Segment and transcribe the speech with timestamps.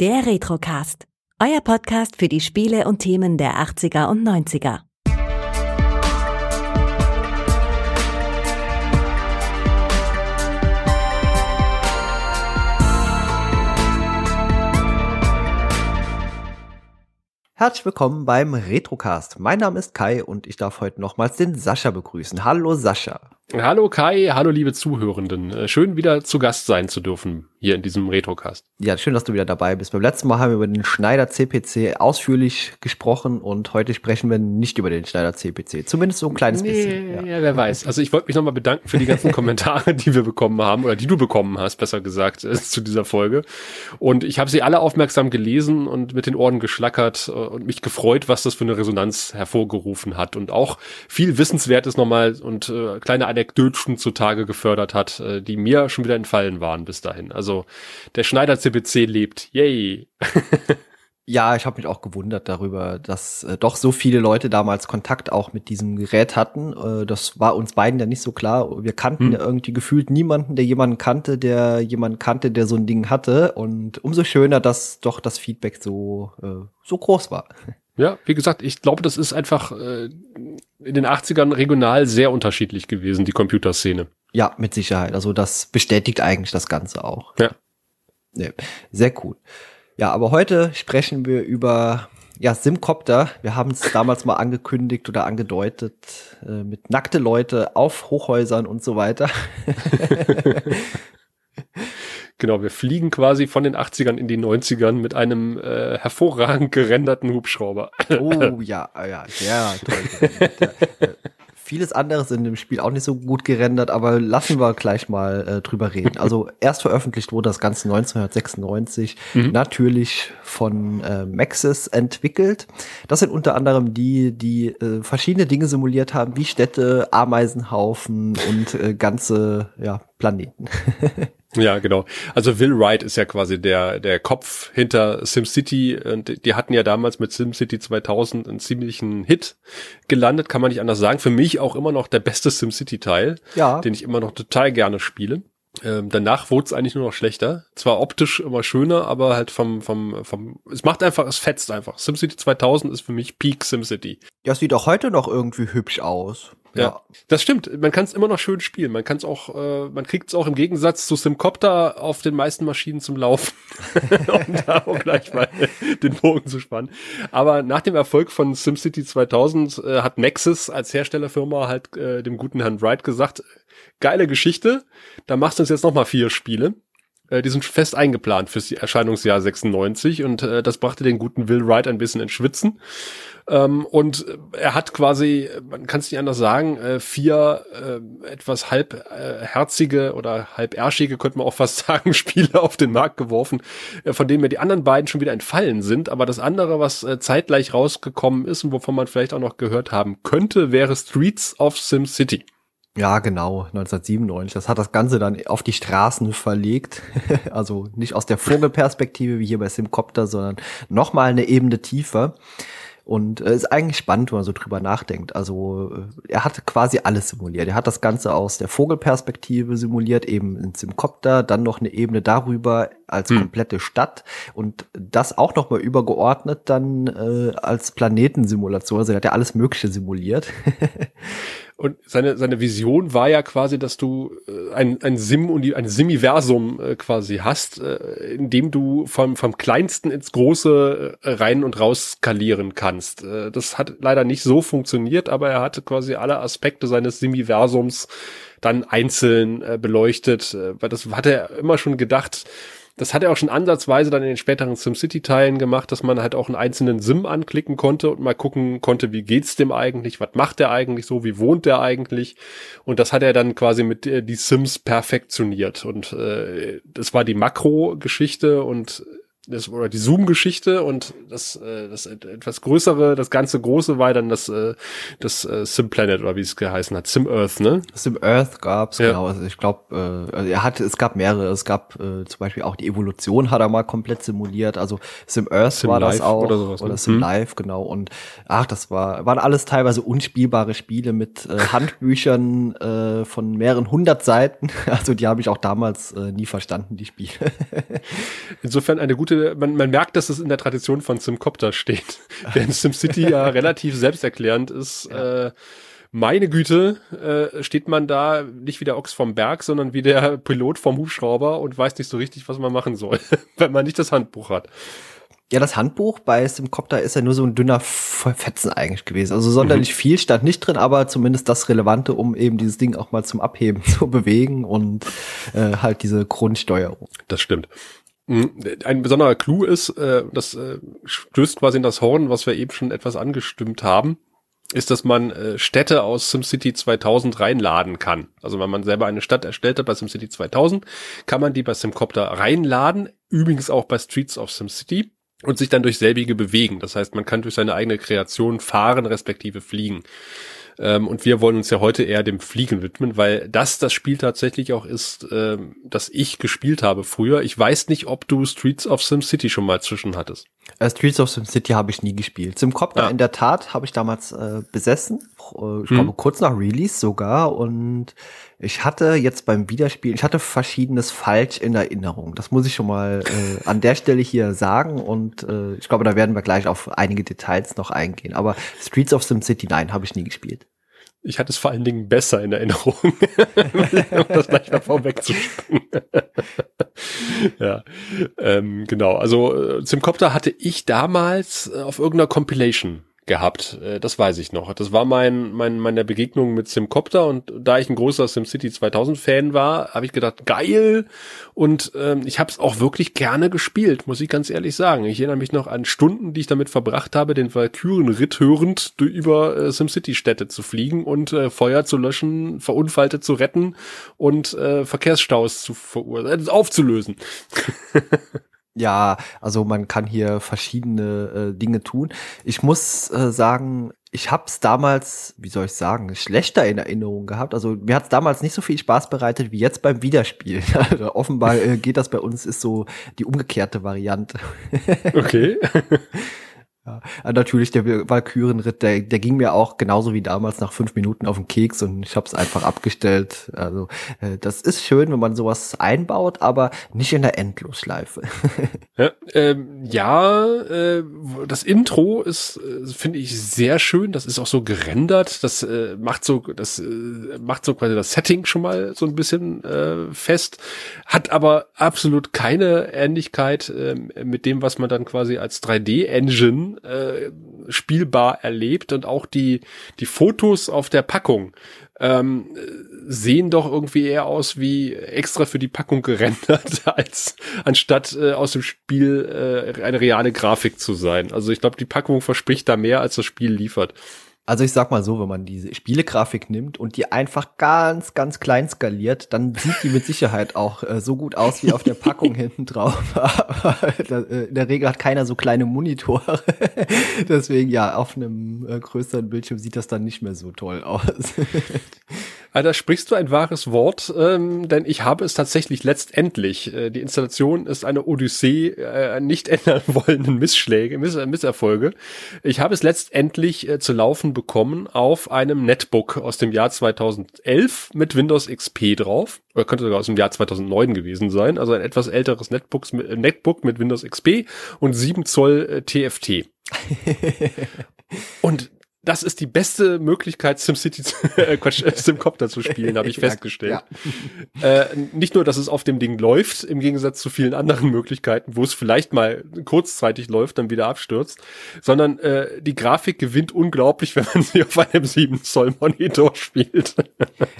[0.00, 1.06] Der Retrocast.
[1.40, 4.80] Euer Podcast für die Spiele und Themen der 80er und 90er.
[17.54, 19.38] Herzlich willkommen beim Retrocast.
[19.38, 22.42] Mein Name ist Kai und ich darf heute nochmals den Sascha begrüßen.
[22.42, 23.20] Hallo Sascha.
[23.52, 25.50] Hallo Kai, hallo liebe Zuhörenden.
[25.50, 28.66] Äh, schön wieder zu Gast sein zu dürfen hier in diesem Retrocast.
[28.78, 29.92] Ja, schön, dass du wieder dabei bist.
[29.92, 34.38] Beim letzten Mal haben wir über den Schneider CPC ausführlich gesprochen und heute sprechen wir
[34.38, 35.88] nicht über den Schneider CPC.
[35.88, 37.26] Zumindest so ein kleines nee, bisschen.
[37.26, 37.36] Ja.
[37.36, 37.86] ja, wer weiß.
[37.86, 40.94] Also ich wollte mich nochmal bedanken für die ganzen Kommentare, die wir bekommen haben oder
[40.94, 43.42] die du bekommen hast, besser gesagt, äh, zu dieser Folge.
[43.98, 47.80] Und ich habe sie alle aufmerksam gelesen und mit den Ohren geschlackert äh, und mich
[47.80, 50.76] gefreut, was das für eine Resonanz hervorgerufen hat und auch
[51.08, 56.16] viel Wissenswertes nochmal und äh, kleine Anekdötchen zutage gefördert hat, äh, die mir schon wieder
[56.16, 57.32] entfallen waren bis dahin.
[57.32, 57.66] Also
[58.14, 59.48] der Schneider CPC lebt.
[59.52, 60.08] Yay.
[61.26, 65.32] Ja, ich habe mich auch gewundert darüber, dass äh, doch so viele Leute damals Kontakt
[65.32, 66.74] auch mit diesem Gerät hatten.
[66.74, 68.84] Äh, das war uns beiden ja nicht so klar.
[68.84, 69.32] Wir kannten hm.
[69.32, 73.52] ja irgendwie gefühlt niemanden, der jemanden kannte, der jemanden kannte, der so ein Ding hatte.
[73.52, 77.48] Und umso schöner, dass doch das Feedback so, äh, so groß war.
[77.96, 82.88] Ja, wie gesagt, ich glaube, das ist einfach äh, in den 80ern regional sehr unterschiedlich
[82.88, 84.08] gewesen, die Computerszene.
[84.32, 85.14] Ja, mit Sicherheit.
[85.14, 87.34] Also das bestätigt eigentlich das Ganze auch.
[87.38, 87.50] Ja.
[88.32, 88.52] Nee,
[88.90, 89.36] sehr cool.
[89.96, 92.08] Ja, aber heute sprechen wir über
[92.40, 93.30] ja, Simcopter.
[93.42, 95.94] Wir haben es damals mal angekündigt oder angedeutet
[96.44, 99.30] äh, mit nackte Leute auf Hochhäusern und so weiter.
[102.44, 107.32] Genau, wir fliegen quasi von den 80ern in die 90ern mit einem äh, hervorragend gerenderten
[107.32, 107.90] Hubschrauber.
[108.20, 111.16] Oh ja, ja, sehr toll.
[111.54, 115.48] vieles anderes in dem Spiel auch nicht so gut gerendert, aber lassen wir gleich mal
[115.48, 116.18] äh, drüber reden.
[116.18, 119.52] Also erst veröffentlicht wurde das Ganze 1996, mhm.
[119.52, 122.66] natürlich von äh, Maxis entwickelt.
[123.08, 128.74] Das sind unter anderem die, die äh, verschiedene Dinge simuliert haben, wie Städte, Ameisenhaufen und
[128.74, 130.66] äh, ganze ja, Planeten.
[131.56, 132.04] Ja, genau.
[132.34, 136.82] Also Will Wright ist ja quasi der, der Kopf hinter SimCity und die hatten ja
[136.82, 139.56] damals mit SimCity 2000 einen ziemlichen Hit
[140.08, 141.18] gelandet, kann man nicht anders sagen.
[141.18, 143.80] Für mich auch immer noch der beste SimCity-Teil, ja.
[143.80, 145.42] den ich immer noch total gerne spiele.
[145.82, 147.64] Ähm, danach wurde es eigentlich nur noch schlechter.
[147.74, 151.98] Zwar optisch immer schöner, aber halt vom, vom, vom, es macht einfach, es fetzt einfach.
[151.98, 154.20] SimCity 2000 ist für mich Peak SimCity.
[154.44, 156.52] Ja, es sieht auch heute noch irgendwie hübsch aus.
[156.74, 157.00] Ja, ja.
[157.28, 157.70] das stimmt.
[157.80, 158.92] Man kann es immer noch schön spielen.
[158.92, 162.34] Man kann es auch, äh, man kriegt es auch im Gegensatz zu Simcopter auf den
[162.34, 163.52] meisten Maschinen zum Laufen,
[164.26, 165.48] um da auch gleich mal
[166.02, 166.90] den Bogen zu spannen.
[167.30, 172.36] Aber nach dem Erfolg von SimCity 2000 äh, hat Nexus als Herstellerfirma halt äh, dem
[172.36, 173.42] guten Herrn Wright gesagt,
[174.00, 174.84] geile Geschichte,
[175.26, 176.74] da machst du uns jetzt noch mal vier Spiele.
[177.30, 181.66] Äh, die sind fest eingeplant fürs Erscheinungsjahr 96 und äh, das brachte den guten Will
[181.66, 182.80] Wright ein bisschen ins Schwitzen.
[183.48, 188.70] Ähm, und er hat quasi, man kann es nicht anders sagen, äh, vier äh, etwas
[188.70, 193.62] halbherzige äh, oder halbärschige, könnte man auch fast sagen, Spiele auf den Markt geworfen,
[194.04, 196.08] äh, von denen mir die anderen beiden schon wieder entfallen sind.
[196.08, 199.92] Aber das andere, was äh, zeitgleich rausgekommen ist und wovon man vielleicht auch noch gehört
[199.92, 202.46] haben könnte, wäre Streets of Sim City.
[202.96, 204.52] Ja, genau, 1997.
[204.52, 207.02] Das hat das Ganze dann auf die Straßen verlegt.
[207.50, 210.56] also nicht aus der Vogelperspektive wie hier bei Simcopter, sondern
[210.88, 212.34] nochmal eine Ebene tiefer.
[213.04, 215.36] Und äh, ist eigentlich spannend, wenn man so drüber nachdenkt.
[215.36, 217.68] Also äh, er hat quasi alles simuliert.
[217.68, 222.22] Er hat das Ganze aus der Vogelperspektive simuliert, eben in Simcopter, dann noch eine Ebene
[222.22, 223.40] darüber als hm.
[223.40, 229.00] komplette Stadt und das auch noch mal übergeordnet dann äh, als Planetensimulation.
[229.00, 230.46] Also er hat ja alles Mögliche simuliert.
[231.76, 235.88] Und seine, seine Vision war ja quasi, dass du äh, ein, ein Sim und ein
[235.88, 237.96] Simiversum äh, quasi hast, äh,
[238.34, 243.24] in dem du vom, vom kleinsten ins große rein und raus skalieren kannst.
[243.24, 248.06] Das hat leider nicht so funktioniert, aber er hatte quasi alle Aspekte seines Simiversums
[248.60, 252.44] dann einzeln beleuchtet, weil das hat er immer schon gedacht,
[252.96, 256.36] das hat er auch schon ansatzweise dann in den späteren SimCity-Teilen gemacht, dass man halt
[256.36, 260.30] auch einen einzelnen Sim anklicken konnte und mal gucken konnte, wie geht's dem eigentlich, was
[260.34, 262.36] macht der eigentlich so, wie wohnt der eigentlich.
[262.84, 265.84] Und das hat er dann quasi mit äh, die Sims perfektioniert.
[265.84, 269.04] Und äh, das war die Makro-Geschichte und
[269.46, 274.28] das, oder die Zoom-Geschichte und das, äh, das etwas größere, das ganze große war dann
[274.28, 274.74] das, äh,
[275.20, 277.82] das äh, Sim Planet oder wie es geheißen hat, Sim Earth, ne?
[277.92, 279.08] Sim Earth gab's ja.
[279.08, 279.26] genau.
[279.26, 281.48] Also ich glaube, äh, also er hat, es gab mehrere.
[281.48, 284.78] Es gab äh, zum Beispiel auch die Evolution hat er mal komplett simuliert.
[284.78, 286.98] Also Sim Earth Sim war Life das auch oder, sowas, oder ne?
[286.98, 287.20] Sim hm.
[287.20, 287.82] Life genau.
[287.82, 288.10] Und
[288.46, 294.24] ach, das war waren alles teilweise unspielbare Spiele mit äh, Handbüchern äh, von mehreren hundert
[294.24, 294.68] Seiten.
[294.94, 297.32] Also die habe ich auch damals äh, nie verstanden, die Spiele.
[298.62, 302.20] Insofern eine gute merkte, man, man merkt, dass es in der Tradition von Simcopter steht.
[302.52, 305.08] Während SimCity ja relativ selbsterklärend ist.
[305.10, 305.46] Ja.
[305.46, 305.52] Äh,
[306.16, 310.36] meine Güte, äh, steht man da nicht wie der Ochs vom Berg, sondern wie der
[310.38, 313.18] Pilot vom Hubschrauber und weiß nicht so richtig, was man machen soll,
[313.56, 314.68] wenn man nicht das Handbuch hat.
[315.52, 319.34] Ja, das Handbuch bei Simcopter ist ja nur so ein dünner Fetzen eigentlich gewesen.
[319.34, 319.94] Also sonderlich mhm.
[319.94, 323.40] viel stand nicht drin, aber zumindest das Relevante, um eben dieses Ding auch mal zum
[323.40, 325.04] Abheben zu bewegen und
[325.52, 327.08] äh, halt diese Grundsteuerung.
[327.28, 327.68] Das stimmt.
[328.26, 328.52] Mhm.
[328.84, 332.70] Ein besonderer Clou ist, äh, das äh, stößt quasi in das Horn, was wir eben
[332.70, 334.18] schon etwas angestimmt haben,
[334.72, 338.28] ist, dass man äh, Städte aus SimCity 2000 reinladen kann.
[338.42, 340.86] Also wenn man selber eine Stadt erstellt hat bei SimCity 2000,
[341.26, 345.12] kann man die bei Simcopter reinladen, übrigens auch bei Streets of SimCity
[345.42, 346.80] und sich dann durch selbige bewegen.
[346.80, 350.02] Das heißt, man kann durch seine eigene Kreation fahren, respektive fliegen.
[350.78, 354.18] Ähm, und wir wollen uns ja heute eher dem Fliegen widmen, weil das das Spiel
[354.18, 357.42] tatsächlich auch ist, ähm, das ich gespielt habe früher.
[357.42, 360.48] Ich weiß nicht, ob du Streets of SimCity schon mal zwischen hattest.
[360.82, 362.58] Uh, Streets of SimCity habe ich nie gespielt.
[362.58, 363.08] Simcopter ja.
[363.08, 365.20] in der Tat habe ich damals äh, besessen.
[365.38, 365.84] Ich hm.
[365.86, 368.14] glaube kurz nach Release sogar und
[368.58, 372.34] ich hatte jetzt beim Wiederspielen, ich hatte verschiedenes falsch in Erinnerung.
[372.34, 376.04] Das muss ich schon mal äh, an der Stelle hier sagen und äh, ich glaube,
[376.04, 378.32] da werden wir gleich auf einige Details noch eingehen.
[378.32, 380.66] Aber Streets of SimCity, nein, habe ich nie gespielt.
[381.26, 385.88] Ich hatte es vor allen Dingen besser in Erinnerung, um das gleich mal vorwegzuspringen.
[387.58, 387.82] ja,
[388.38, 389.14] ähm, genau.
[389.16, 393.78] Also äh, Simcopter hatte ich damals äh, auf irgendeiner Compilation gehabt.
[393.82, 394.72] Äh, das weiß ich noch.
[394.74, 399.18] Das war mein, mein, meine Begegnung mit Simcopter und da ich ein großer SimCity 2000
[399.18, 401.06] Fan war, habe ich gedacht, geil.
[401.54, 405.04] Und ähm, ich habe es auch wirklich gerne gespielt, muss ich ganz ehrlich sagen.
[405.04, 409.56] Ich erinnere mich noch an Stunden, die ich damit verbracht habe, den Valkyrenritt hörend über
[409.56, 413.76] äh, SimCity-Städte zu fliegen und äh, Feuer zu löschen, Verunfallte zu retten
[414.16, 417.16] und äh, Verkehrsstaus zu verursachen, äh, aufzulösen.
[418.76, 422.12] Ja, also man kann hier verschiedene äh, Dinge tun.
[422.42, 427.26] Ich muss äh, sagen, ich habe es damals, wie soll ich sagen, schlechter in Erinnerung
[427.26, 427.54] gehabt.
[427.54, 430.64] Also mir hat es damals nicht so viel Spaß bereitet wie jetzt beim Wiederspielen.
[430.90, 432.86] Also offenbar äh, geht das bei uns, ist so
[433.18, 434.38] die umgekehrte Variante.
[435.14, 435.58] Okay.
[436.86, 437.00] Ja,
[437.32, 441.36] natürlich der Valkyrenritt, der, der ging mir auch genauso wie damals nach fünf Minuten auf
[441.36, 443.50] den Keks und ich habe es einfach abgestellt.
[443.54, 443.88] Also
[444.20, 448.20] äh, das ist schön, wenn man sowas einbaut, aber nicht in der Endlosschleife.
[448.98, 451.04] ja, ähm, ja äh,
[451.48, 454.12] das Intro ist, äh, finde ich, sehr schön.
[454.12, 455.42] Das ist auch so gerendert.
[455.42, 459.14] Das äh, macht so, das äh, macht so quasi das Setting schon mal so ein
[459.14, 460.58] bisschen äh, fest,
[461.06, 467.30] hat aber absolut keine Ähnlichkeit äh, mit dem, was man dann quasi als 3D-Engine äh,
[467.68, 469.60] spielbar erlebt und auch die,
[470.00, 471.54] die Fotos auf der Packung
[472.00, 472.56] ähm,
[473.06, 478.52] sehen doch irgendwie eher aus wie extra für die Packung gerendert, als anstatt äh, aus
[478.52, 481.32] dem Spiel äh, eine reale Grafik zu sein.
[481.32, 483.94] Also ich glaube, die Packung verspricht da mehr, als das Spiel liefert.
[484.46, 488.40] Also ich sag mal so, wenn man diese Spielegrafik nimmt und die einfach ganz, ganz
[488.40, 491.94] klein skaliert, dann sieht die mit Sicherheit auch äh, so gut aus wie auf der
[491.94, 493.02] Packung hinten drauf.
[494.10, 496.42] Äh, in der Regel hat keiner so kleine Monitore.
[497.28, 501.34] Deswegen ja, auf einem äh, größeren Bildschirm sieht das dann nicht mehr so toll aus.
[502.62, 506.72] Da sprichst du ein wahres Wort, ähm, denn ich habe es tatsächlich letztendlich.
[506.72, 511.94] Äh, die Installation ist eine Odyssee äh, nicht ändern wollenden Missschläge, Miss Misserfolge.
[512.44, 517.90] Ich habe es letztendlich äh, zu laufen bekommen auf einem Netbook aus dem Jahr 2011
[517.94, 519.40] mit Windows XP drauf.
[519.54, 521.58] Oder könnte sogar aus dem Jahr 2009 gewesen sein.
[521.58, 524.46] Also ein etwas älteres Netbooks äh, Netbook mit Windows XP
[524.80, 526.50] und 7 Zoll äh, TFT.
[528.42, 528.70] und
[529.04, 531.02] das ist die beste Möglichkeit, SimCity,
[531.36, 533.82] äh, Quatsch, äh, SimCopter zu spielen, habe ich festgestellt.
[534.60, 534.82] Ja.
[534.82, 538.56] Äh, nicht nur, dass es auf dem Ding läuft, im Gegensatz zu vielen anderen Möglichkeiten,
[538.56, 541.38] wo es vielleicht mal kurzzeitig läuft, dann wieder abstürzt,
[541.82, 546.94] sondern äh, die Grafik gewinnt unglaublich, wenn man sie auf einem 7 Zoll Monitor spielt.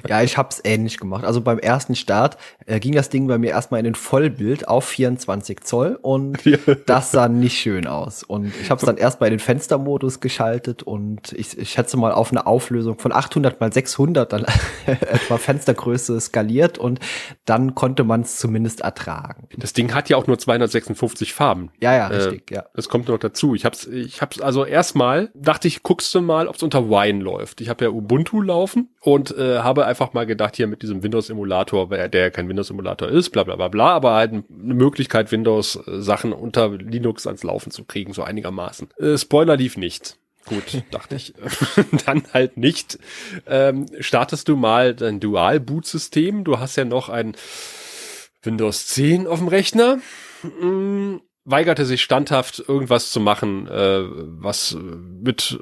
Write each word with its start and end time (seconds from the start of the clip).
ja, 0.09 0.23
ich 0.23 0.37
hab's 0.37 0.61
ähnlich 0.65 0.99
gemacht. 0.99 1.25
Also 1.25 1.41
beim 1.41 1.59
ersten 1.59 1.95
Start 1.95 2.39
äh, 2.67 2.81
ging 2.81 2.95
das 2.95 3.11
Ding 3.11 3.27
bei 3.27 3.39
mir 3.39 3.51
erstmal 3.51 3.81
in 3.81 3.85
den 3.85 3.95
Vollbild 3.95 4.69
auf 4.69 4.87
24 4.87 5.61
Zoll 5.61 5.99
und 6.01 6.45
ja. 6.45 6.59
das 6.87 7.11
sah 7.11 7.29
nicht 7.29 7.59
schön 7.59 7.87
aus. 7.87 8.23
Und 8.23 8.53
ich 8.61 8.71
habe 8.71 8.79
es 8.79 8.87
dann 8.87 8.97
erst 8.97 9.19
bei 9.19 9.31
den 9.31 9.39
Fenstermodus 9.39 10.21
geschaltet 10.21 10.83
und 10.83 11.34
ich, 11.39 11.59
ich 11.59 11.71
schätze 11.71 11.97
mal 11.97 12.13
auf 12.13 12.31
eine 12.31 12.47
Auflösung 12.47 12.99
von 12.99 13.13
800 13.13 13.61
mal 13.61 13.73
600 13.73 14.33
dann 14.33 14.47
etwa 14.87 15.39
Fenstergröße 15.39 16.21
skaliert 16.21 16.79
und 16.79 17.01
dann 17.45 17.75
konnte 17.75 18.05
man 18.05 18.23
es 18.23 18.39
zumindest 18.39 18.81
ertragen. 18.81 19.49
Das 19.57 19.73
Ding 19.73 19.95
hat 19.95 20.09
ja 20.09 20.17
auch 20.17 20.27
nur 20.27 20.39
256 20.39 21.33
Farben. 21.33 21.71
Ja, 21.81 21.95
ja, 21.95 22.07
richtig, 22.09 22.51
äh, 22.51 22.57
ja. 22.57 22.65
Das 22.75 22.89
kommt 22.89 23.09
noch 23.09 23.19
dazu. 23.19 23.55
Ich 23.55 23.65
hab's, 23.65 23.87
ich 23.87 24.21
hab's 24.21 24.41
also 24.41 24.65
erstmal 24.65 25.31
dachte 25.35 25.69
ich, 25.69 25.83
guckst 25.83 26.15
du 26.15 26.21
mal, 26.21 26.49
ob 26.49 26.57
es 26.57 26.63
unter 26.63 26.89
Wine 26.89 27.23
läuft. 27.23 27.61
Ich 27.61 27.69
habe 27.69 27.85
ja 27.85 27.91
Ubuntu 27.91 28.41
laufen 28.41 28.89
und 29.01 29.37
äh, 29.37 29.59
habe 29.59 29.87
einfach 29.87 30.13
mal 30.13 30.27
gedacht, 30.27 30.57
hier 30.57 30.67
mit 30.67 30.83
diesem 30.83 31.03
Windows-Emulator, 31.03 31.89
der 31.89 32.21
ja 32.21 32.31
kein 32.31 32.49
Windows-Emulator 32.49 33.09
ist, 33.09 33.31
bla 33.31 33.45
bla 33.45 33.57
bla 33.57 33.69
bla, 33.69 33.93
aber 33.95 34.15
halt 34.15 34.33
eine 34.33 34.75
Möglichkeit, 34.75 35.33
Windows-Sachen 35.33 36.33
unter 36.33 36.71
Linux 36.71 37.27
ans 37.27 37.43
Laufen 37.43 37.71
zu 37.71 37.85
kriegen, 37.85 38.13
so 38.13 38.23
einigermaßen. 38.23 38.89
Äh, 38.99 39.19
Spoiler 39.19 39.57
lief 39.57 39.77
nicht. 39.77 40.19
Gut, 40.47 40.83
dachte 40.91 41.17
ich. 41.17 41.35
Dann 42.07 42.25
halt 42.33 42.57
nicht. 42.57 42.99
Ähm, 43.47 43.87
startest 44.01 44.49
du 44.49 44.57
mal 44.57 44.95
dein 44.95 45.21
Dual-Boot-System. 45.21 46.45
Du 46.45 46.59
hast 46.59 46.77
ja 46.77 46.85
noch 46.85 47.09
ein 47.09 47.35
Windows 48.43 48.87
10 48.89 49.27
auf 49.27 49.39
dem 49.39 49.49
Rechner. 49.49 49.99
Mm, 50.61 51.17
weigerte 51.45 51.87
sich 51.87 52.03
standhaft 52.03 52.63
irgendwas 52.67 53.11
zu 53.11 53.21
machen, 53.21 53.67
äh, 53.69 54.03
was 54.03 54.77
mit 54.79 55.59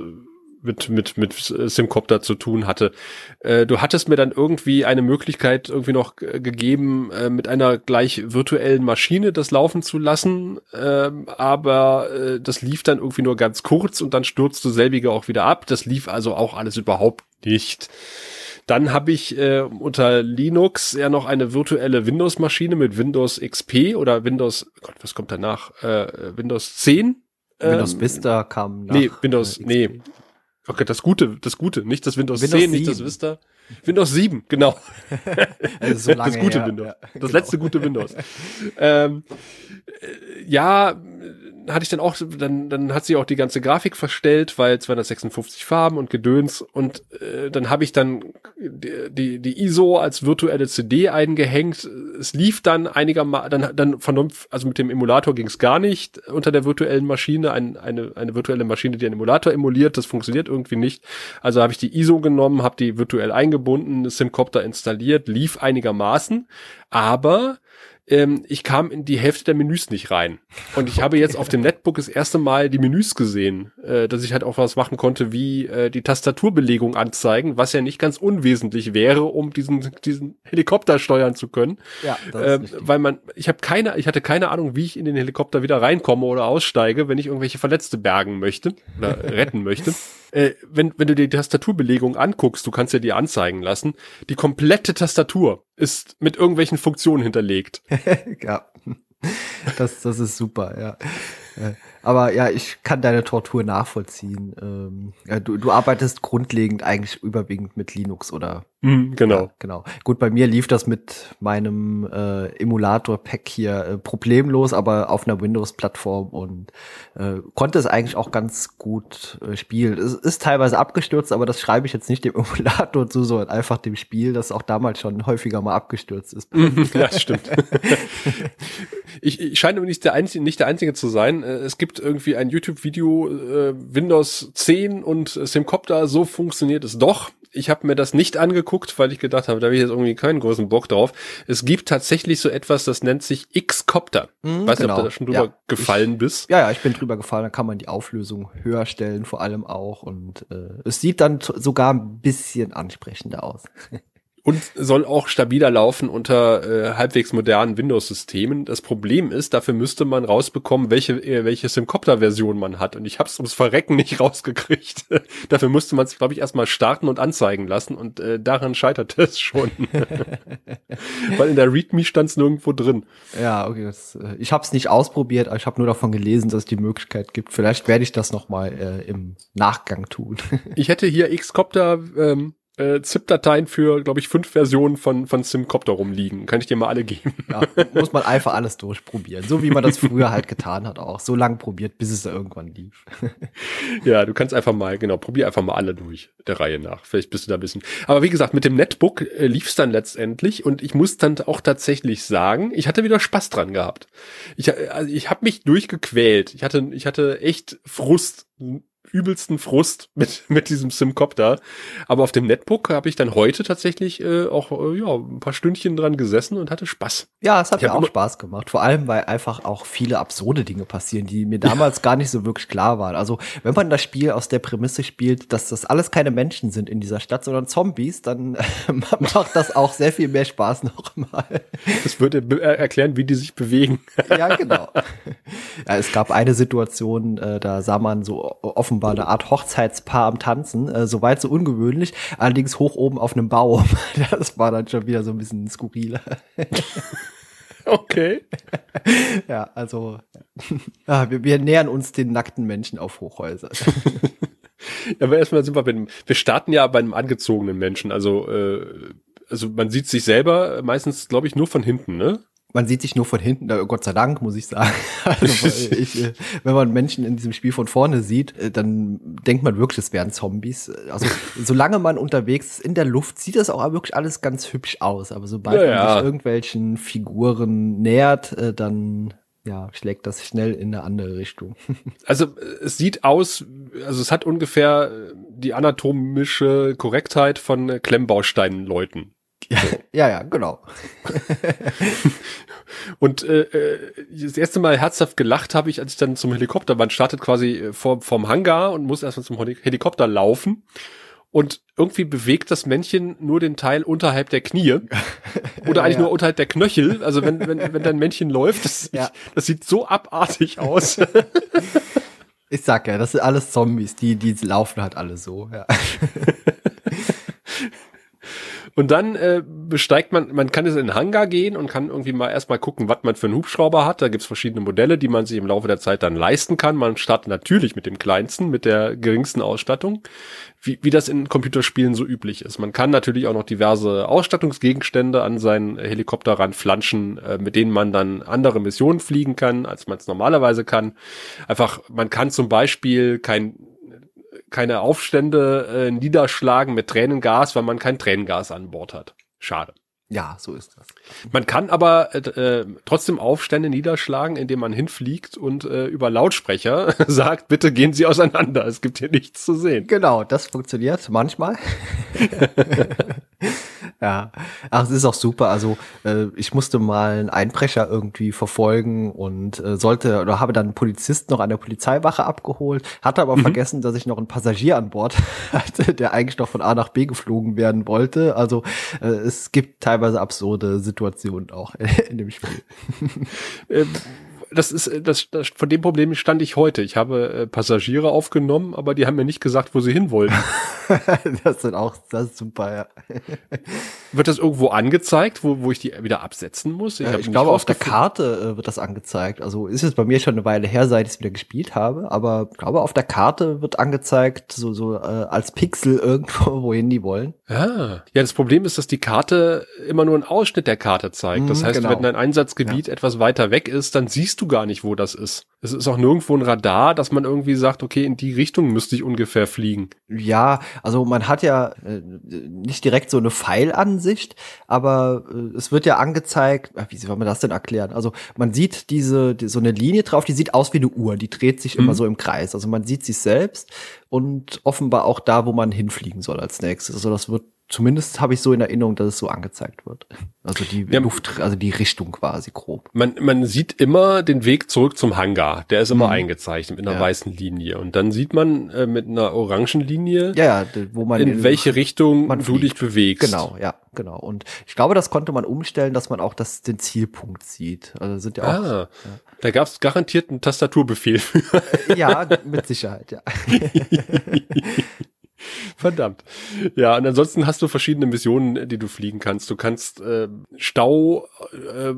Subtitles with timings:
[0.62, 2.92] mit, mit, mit Simcopter zu tun hatte.
[3.40, 8.22] Äh, du hattest mir dann irgendwie eine Möglichkeit irgendwie noch gegeben, äh, mit einer gleich
[8.32, 13.62] virtuellen Maschine das laufen zu lassen, äh, aber äh, das lief dann irgendwie nur ganz
[13.62, 15.66] kurz und dann stürzte selbige auch wieder ab.
[15.66, 17.88] Das lief also auch alles überhaupt nicht.
[18.66, 24.24] Dann habe ich äh, unter Linux ja noch eine virtuelle Windows-Maschine mit Windows XP oder
[24.24, 25.82] Windows, Gott, was kommt danach?
[25.82, 27.16] Äh, Windows 10.
[27.58, 28.94] Windows ähm, Vista kam nach.
[28.94, 30.00] Nee, Windows, äh, nee,
[30.66, 32.72] Okay, das Gute, das Gute, nicht das Windows, Windows 10, 7.
[32.72, 33.38] nicht das Vista.
[33.84, 34.78] Windows 7, genau.
[35.80, 36.86] Also so das gute her, Windows.
[36.86, 37.32] Ja, das genau.
[37.32, 38.14] letzte gute Windows.
[38.78, 39.24] ähm,
[39.86, 41.00] äh, ja,
[41.68, 45.64] hatte ich dann auch, dann, dann hat sie auch die ganze Grafik verstellt, weil 256
[45.64, 48.22] Farben und Gedöns und äh, dann habe ich dann
[48.58, 51.88] die, die ISO als virtuelle CD eingehängt.
[52.18, 56.18] Es lief dann einigermaßen, dann, dann vernunft, also mit dem Emulator ging es gar nicht
[56.28, 60.48] unter der virtuellen Maschine, ein, eine, eine virtuelle Maschine, die einen Emulator emuliert, das funktioniert
[60.48, 61.04] irgendwie nicht.
[61.40, 66.48] Also habe ich die ISO genommen, habe die virtuell eingebunden, Simcopter installiert, lief einigermaßen,
[66.90, 67.58] aber
[68.12, 70.38] ähm, ich kam in die Hälfte der Menüs nicht rein.
[70.76, 74.22] Und ich habe jetzt auf dem Netbook das erste Mal die Menüs gesehen, äh, dass
[74.22, 78.18] ich halt auch was machen konnte, wie äh, die Tastaturbelegung anzeigen, was ja nicht ganz
[78.18, 81.78] unwesentlich wäre, um diesen, diesen Helikopter steuern zu können.
[82.02, 85.06] Ja, das ähm, weil man, ich habe keine, ich hatte keine Ahnung, wie ich in
[85.06, 89.94] den Helikopter wieder reinkomme oder aussteige, wenn ich irgendwelche Verletzte bergen möchte oder retten möchte
[90.32, 93.94] äh, wenn, wenn du die Tastaturbelegung anguckst, du kannst ja die anzeigen lassen,
[94.28, 97.82] die komplette Tastatur ist mit irgendwelchen Funktionen hinterlegt.
[98.42, 98.66] ja.
[99.78, 100.96] Das, das ist super, ja.
[102.02, 104.54] Aber ja, ich kann deine Tortur nachvollziehen.
[104.60, 108.64] Ähm, ja, du, du arbeitest grundlegend eigentlich überwiegend mit Linux, oder?
[108.84, 109.42] Mm, genau.
[109.42, 109.84] Ja, genau.
[110.02, 115.40] Gut, bei mir lief das mit meinem äh, Emulator-Pack hier äh, problemlos, aber auf einer
[115.40, 116.72] Windows-Plattform und
[117.14, 119.98] äh, konnte es eigentlich auch ganz gut äh, spielen.
[119.98, 123.78] Es ist teilweise abgestürzt, aber das schreibe ich jetzt nicht dem Emulator zu, sondern einfach
[123.78, 126.48] dem Spiel, das auch damals schon häufiger mal abgestürzt ist.
[126.94, 127.50] ja, stimmt.
[129.20, 131.44] ich, ich scheine nicht der, Einzige, nicht der Einzige zu sein.
[131.44, 137.30] Äh, es gibt irgendwie ein YouTube-Video, äh, Windows 10 und Simcopter, so funktioniert es doch
[137.52, 140.14] ich habe mir das nicht angeguckt, weil ich gedacht habe, da habe ich jetzt irgendwie
[140.14, 141.12] keinen großen Bock drauf.
[141.46, 144.30] Es gibt tatsächlich so etwas, das nennt sich X-Copter.
[144.42, 144.94] Mhm, Weiß genau.
[144.94, 146.50] nicht, ob du da schon drüber ja, gefallen ich, bist.
[146.50, 147.44] Ja, ja, ich bin drüber gefallen.
[147.44, 150.02] Da kann man die Auflösung höher stellen, vor allem auch.
[150.02, 153.64] Und äh, es sieht dann sogar ein bisschen ansprechender aus.
[154.44, 158.64] und soll auch stabiler laufen unter äh, halbwegs modernen Windows-Systemen.
[158.64, 162.96] Das Problem ist, dafür müsste man rausbekommen, welche äh, welche Simcopter-Version man hat.
[162.96, 165.04] Und ich habe es ums Verrecken nicht rausgekriegt.
[165.48, 167.94] dafür musste man es, glaube ich, erstmal starten und anzeigen lassen.
[167.94, 169.70] Und äh, daran scheitert es schon.
[171.36, 173.06] Weil in der README stand es nirgendwo drin.
[173.40, 173.84] Ja, okay.
[173.84, 176.64] Das, äh, ich habe es nicht ausprobiert, aber ich habe nur davon gelesen, dass es
[176.64, 177.52] die Möglichkeit gibt.
[177.52, 180.36] Vielleicht werde ich das noch mal äh, im Nachgang tun.
[180.74, 185.92] ich hätte hier Xcopter ähm, äh, ZIP-Dateien für, glaube ich, fünf Versionen von, von Simcopter
[185.92, 186.46] rumliegen.
[186.46, 187.34] Kann ich dir mal alle geben.
[187.50, 187.62] Ja,
[187.92, 189.44] muss man einfach alles durchprobieren.
[189.46, 191.20] So wie man das früher halt getan hat auch.
[191.20, 193.04] So lange probiert, bis es da irgendwann lief.
[194.04, 197.04] ja, du kannst einfach mal, genau, probier einfach mal alle durch, der Reihe nach.
[197.04, 197.82] Vielleicht bist du da ein bisschen.
[198.06, 201.38] Aber wie gesagt, mit dem Netbook äh, lief es dann letztendlich und ich muss dann
[201.40, 204.06] auch tatsächlich sagen, ich hatte wieder Spaß dran gehabt.
[204.56, 206.54] Ich, äh, also ich habe mich durchgequält.
[206.54, 208.46] Ich hatte, ich hatte echt Frust
[209.12, 211.60] übelsten Frust mit, mit diesem Simcopter.
[212.08, 215.52] Aber auf dem Netbook habe ich dann heute tatsächlich äh, auch äh, ja, ein paar
[215.52, 217.28] Stündchen dran gesessen und hatte Spaß.
[217.42, 218.70] Ja, es hat mir auch Spaß gemacht.
[218.70, 222.02] Vor allem, weil einfach auch viele absurde Dinge passieren, die mir damals ja.
[222.02, 223.14] gar nicht so wirklich klar waren.
[223.14, 226.88] Also, wenn man das Spiel aus der Prämisse spielt, dass das alles keine Menschen sind
[226.88, 228.62] in dieser Stadt, sondern Zombies, dann äh,
[229.18, 231.62] macht das auch sehr viel mehr Spaß nochmal.
[232.02, 234.00] Das würde äh, erklären, wie die sich bewegen.
[234.28, 234.88] ja, genau.
[235.88, 238.56] Ja, es gab eine Situation, äh, da sah man so
[239.02, 243.34] offenbar war eine Art Hochzeitspaar am Tanzen, äh, soweit so ungewöhnlich, allerdings hoch oben auf
[243.34, 243.84] einem Baum.
[244.30, 246.20] das war dann schon wieder so ein bisschen skurriler.
[247.84, 248.42] Okay.
[249.48, 250.20] ja, also
[251.08, 253.70] ja, wir, wir nähern uns den nackten Menschen auf Hochhäuser.
[255.18, 258.48] ja, aber erstmal sind wir bei einem, wir starten ja bei einem angezogenen Menschen, also
[258.48, 259.14] äh,
[259.48, 262.44] also man sieht sich selber meistens, glaube ich, nur von hinten, ne?
[262.72, 264.90] Man sieht sich nur von hinten, Gott sei Dank, muss ich sagen.
[265.24, 266.32] Also, ich, äh,
[266.64, 270.12] wenn man Menschen in diesem Spiel von vorne sieht, äh, dann denkt man wirklich, es
[270.12, 270.90] wären Zombies.
[271.10, 271.26] Also
[271.62, 275.30] solange man unterwegs ist in der Luft, sieht das auch wirklich alles ganz hübsch aus.
[275.32, 280.92] Aber sobald ja, man sich irgendwelchen Figuren nähert, äh, dann ja, schlägt das schnell in
[280.92, 281.76] eine andere Richtung.
[282.26, 282.46] Also
[282.82, 283.64] es sieht aus,
[284.04, 285.12] also es hat ungefähr
[285.50, 289.34] die anatomische Korrektheit von Klemmbausteinleuten.
[289.72, 289.78] Ja,
[290.12, 290.80] ja, ja genau.
[293.18, 296.94] Und äh, äh, das erste Mal herzhaft gelacht habe ich, als ich dann zum Helikopter,
[296.94, 300.84] man startet quasi äh, vor, vom Hangar und muss erstmal zum Helikopter laufen.
[301.50, 305.00] Und irgendwie bewegt das Männchen nur den Teil unterhalb der Knie.
[305.86, 306.22] Oder eigentlich ja.
[306.22, 307.22] nur unterhalb der Knöchel.
[307.22, 309.30] Also wenn, wenn, wenn dein Männchen läuft, das, ja.
[309.32, 311.18] ich, das sieht so abartig aus.
[312.70, 315.86] Ich sag ja, das sind alles Zombies, die, die laufen halt alle so, ja.
[318.94, 322.34] Und dann äh, besteigt man, man kann jetzt in den Hangar gehen und kann irgendwie
[322.34, 324.20] mal erstmal gucken, was man für einen Hubschrauber hat.
[324.20, 326.96] Da gibt's verschiedene Modelle, die man sich im Laufe der Zeit dann leisten kann.
[326.96, 330.22] Man startet natürlich mit dem kleinsten, mit der geringsten Ausstattung,
[330.82, 332.78] wie, wie das in Computerspielen so üblich ist.
[332.78, 338.12] Man kann natürlich auch noch diverse Ausstattungsgegenstände an seinen Helikopter ranflanschen, äh, mit denen man
[338.12, 341.16] dann andere Missionen fliegen kann, als man es normalerweise kann.
[341.66, 343.74] Einfach, man kann zum Beispiel kein
[344.72, 349.34] keine Aufstände äh, niederschlagen mit Tränengas, weil man kein Tränengas an Bord hat.
[349.60, 349.94] Schade.
[350.32, 351.06] Ja, so ist das.
[351.52, 357.14] Man kann aber äh, äh, trotzdem Aufstände niederschlagen, indem man hinfliegt und äh, über Lautsprecher
[357.26, 360.06] sagt, bitte gehen Sie auseinander, es gibt hier nichts zu sehen.
[360.06, 361.76] Genau, das funktioniert manchmal.
[364.22, 364.52] ja,
[364.90, 365.68] ach, es ist auch super.
[365.68, 370.86] Also äh, ich musste mal einen Einbrecher irgendwie verfolgen und äh, sollte oder habe dann
[370.86, 373.62] einen Polizisten noch an der Polizeiwache abgeholt, hatte aber mhm.
[373.62, 375.34] vergessen, dass ich noch einen Passagier an Bord
[375.72, 378.54] hatte, der eigentlich noch von A nach B geflogen werden wollte.
[378.54, 378.84] Also
[379.20, 381.94] äh, es gibt teilweise absurde Situationen auch
[382.30, 382.84] in dem Spiel.
[384.74, 387.02] Das ist das, das von dem Problem stand ich heute.
[387.02, 390.54] Ich habe äh, Passagiere aufgenommen, aber die haben mir nicht gesagt, wo sie hin wollten.
[391.64, 392.94] das sind auch das ist super.
[392.94, 393.06] Ja.
[394.32, 397.20] Wird das irgendwo angezeigt, wo, wo ich die wieder absetzen muss?
[397.20, 399.60] Ich, äh, ich glaube, auf der Karte äh, wird das angezeigt.
[399.60, 402.30] Also ist es bei mir schon eine Weile her, seit ich es wieder gespielt habe,
[402.30, 407.10] aber ich glaube, auf der Karte wird angezeigt, so, so äh, als Pixel irgendwo, wohin
[407.10, 407.54] die wollen.
[407.68, 408.22] Ah.
[408.32, 411.68] Ja, das Problem ist, dass die Karte immer nur einen Ausschnitt der Karte zeigt.
[411.68, 412.10] Das mhm, heißt, genau.
[412.10, 413.12] wenn dein Einsatzgebiet ja.
[413.12, 415.66] etwas weiter weg ist, dann siehst du gar nicht, wo das ist.
[415.84, 419.16] Es ist auch nirgendwo ein Radar, dass man irgendwie sagt, okay, in die Richtung müsste
[419.16, 420.10] ich ungefähr fliegen.
[420.28, 422.20] Ja, also man hat ja äh,
[422.68, 424.21] nicht direkt so eine Pfeilansicht,
[424.86, 428.12] aber äh, es wird ja angezeigt, wie soll man das denn erklären?
[428.12, 431.36] Also man sieht diese, die, so eine Linie drauf, die sieht aus wie eine Uhr,
[431.36, 432.04] die dreht sich mhm.
[432.04, 432.74] immer so im Kreis.
[432.74, 433.90] Also man sieht sich selbst
[434.28, 437.16] und offenbar auch da, wo man hinfliegen soll als nächstes.
[437.16, 440.26] Also das wird zumindest habe ich so in Erinnerung, dass es so angezeigt wird.
[440.62, 443.10] Also die ja, Luft, also die Richtung quasi grob.
[443.12, 445.84] Man, man sieht immer den Weg zurück zum Hangar.
[445.90, 446.32] Der ist immer mhm.
[446.32, 447.22] eingezeichnet mit einer ja.
[447.22, 447.98] weißen Linie.
[447.98, 451.94] Und dann sieht man äh, mit einer orangen Linie, ja, wo man in, in welche
[451.94, 453.50] Richtung man du dich bewegst.
[453.50, 454.38] Genau, ja, genau.
[454.38, 458.14] Und ich glaube, das konnte man umstellen, dass man auch das, den Zielpunkt sieht.
[458.20, 458.84] Also sind ja auch.
[458.84, 459.08] Ah, ja.
[459.60, 461.40] Da gab es garantiert einen Tastaturbefehl
[462.16, 463.42] ja, mit Sicherheit, ja.
[465.96, 466.44] Verdammt.
[466.96, 469.70] Ja, und ansonsten hast du verschiedene Missionen, die du fliegen kannst.
[469.70, 472.14] Du kannst äh, Stau äh,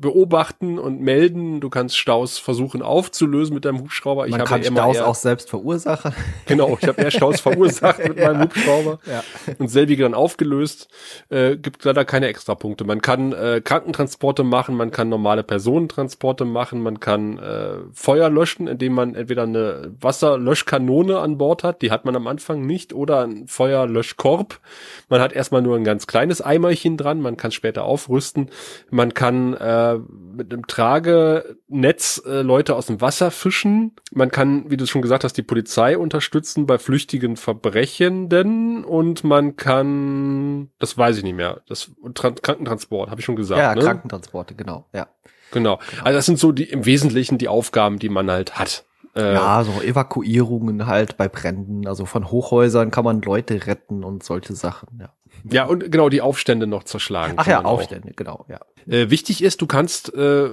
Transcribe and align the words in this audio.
beobachten 0.00 0.78
und 0.78 1.00
melden. 1.00 1.60
Du 1.60 1.70
kannst 1.70 1.96
Staus 1.98 2.38
versuchen 2.38 2.82
aufzulösen 2.82 3.54
mit 3.54 3.64
deinem 3.64 3.80
Hubschrauber. 3.80 4.26
Ich 4.26 4.32
Man 4.32 4.44
kann 4.44 4.62
Staus 4.62 4.98
auch 4.98 5.14
selbst 5.14 5.50
verursachen. 5.50 6.12
Genau, 6.46 6.76
ich 6.80 6.86
habe 6.86 7.00
eher 7.00 7.10
Staus 7.10 7.40
verursacht 7.40 7.98
mit 8.06 8.18
ja. 8.18 8.32
meinem 8.32 8.42
Hubschrauber 8.44 8.98
ja. 9.06 9.22
und 9.58 9.68
selbige 9.68 10.04
dann 10.04 10.14
aufgelöst. 10.14 10.88
Äh, 11.28 11.56
gibt 11.56 11.84
leider 11.84 12.04
keine 12.04 12.26
Extrapunkte. 12.26 12.84
Man 12.84 13.00
kann 13.00 13.32
äh, 13.32 13.60
Krankentransporte 13.62 14.44
machen, 14.44 14.76
man 14.76 14.90
kann 14.90 15.08
normale 15.08 15.42
Personentransporte 15.42 16.44
machen, 16.44 16.82
man 16.82 17.00
kann 17.00 17.38
äh, 17.38 17.78
Feuer 17.92 18.30
löschen, 18.30 18.68
indem 18.68 18.92
man 18.94 19.14
entweder 19.14 19.42
eine 19.42 19.92
Wasserlöschkanone 20.00 21.18
an 21.18 21.38
Bord 21.38 21.64
hat, 21.64 21.82
die 21.82 21.90
hat 21.90 22.04
man 22.04 22.16
am 22.16 22.26
Anfang 22.26 22.64
nicht, 22.64 22.92
oder 22.96 23.24
ein 23.26 23.46
Feuerlöschkorb. 23.46 24.60
Man 25.08 25.20
hat 25.20 25.32
erstmal 25.32 25.62
nur 25.62 25.76
ein 25.76 25.84
ganz 25.84 26.06
kleines 26.06 26.40
Eimerchen 26.40 26.96
dran, 26.96 27.20
man 27.20 27.36
kann 27.36 27.52
später 27.52 27.84
aufrüsten. 27.84 28.50
Man 28.90 29.14
kann 29.14 29.54
äh, 29.54 29.98
mit 29.98 30.52
einem 30.52 30.66
Tragenetz 30.66 32.22
äh, 32.26 32.42
Leute 32.42 32.74
aus 32.74 32.86
dem 32.86 33.00
Wasser 33.00 33.30
fischen. 33.30 33.92
Man 34.12 34.30
kann, 34.30 34.70
wie 34.70 34.76
du 34.76 34.86
schon 34.86 35.02
gesagt 35.02 35.24
hast, 35.24 35.34
die 35.34 35.42
Polizei 35.42 35.96
unterstützen 35.96 36.66
bei 36.66 36.78
flüchtigen 36.78 37.36
Verbrechenden 37.36 38.84
und 38.84 39.24
man 39.24 39.56
kann, 39.56 40.70
das 40.78 40.98
weiß 40.98 41.18
ich 41.18 41.22
nicht 41.22 41.36
mehr, 41.36 41.62
das 41.68 41.92
Tran 42.14 42.34
Krankentransport, 42.34 43.10
habe 43.10 43.20
ich 43.20 43.24
schon 43.24 43.36
gesagt. 43.36 43.60
Ja, 43.60 43.74
ne? 43.74 43.82
Krankentransporte, 43.82 44.54
genau, 44.54 44.86
ja. 44.92 45.08
Genau. 45.52 45.78
Also 46.02 46.18
das 46.18 46.26
sind 46.26 46.38
so 46.38 46.52
die 46.52 46.64
im 46.64 46.86
Wesentlichen 46.86 47.38
die 47.38 47.48
Aufgaben, 47.48 47.98
die 47.98 48.08
man 48.08 48.30
halt 48.30 48.58
hat. 48.58 48.84
Äh, 49.16 49.34
ja, 49.34 49.64
so 49.64 49.80
Evakuierungen 49.82 50.86
halt 50.86 51.16
bei 51.16 51.28
Bränden. 51.28 51.86
Also 51.86 52.04
von 52.04 52.30
Hochhäusern 52.30 52.90
kann 52.90 53.04
man 53.04 53.22
Leute 53.22 53.66
retten 53.66 54.04
und 54.04 54.22
solche 54.22 54.54
Sachen, 54.54 54.88
ja. 55.00 55.12
Ja, 55.48 55.66
und 55.66 55.90
genau 55.92 56.08
die 56.08 56.20
Aufstände 56.20 56.66
noch 56.66 56.84
zerschlagen. 56.84 57.34
Ach 57.36 57.46
ja, 57.46 57.62
Aufstände, 57.64 58.10
auch. 58.10 58.16
genau, 58.16 58.46
ja. 58.48 58.60
Äh, 58.86 59.10
wichtig 59.10 59.42
ist, 59.42 59.60
du 59.60 59.66
kannst, 59.66 60.12
äh, 60.14 60.46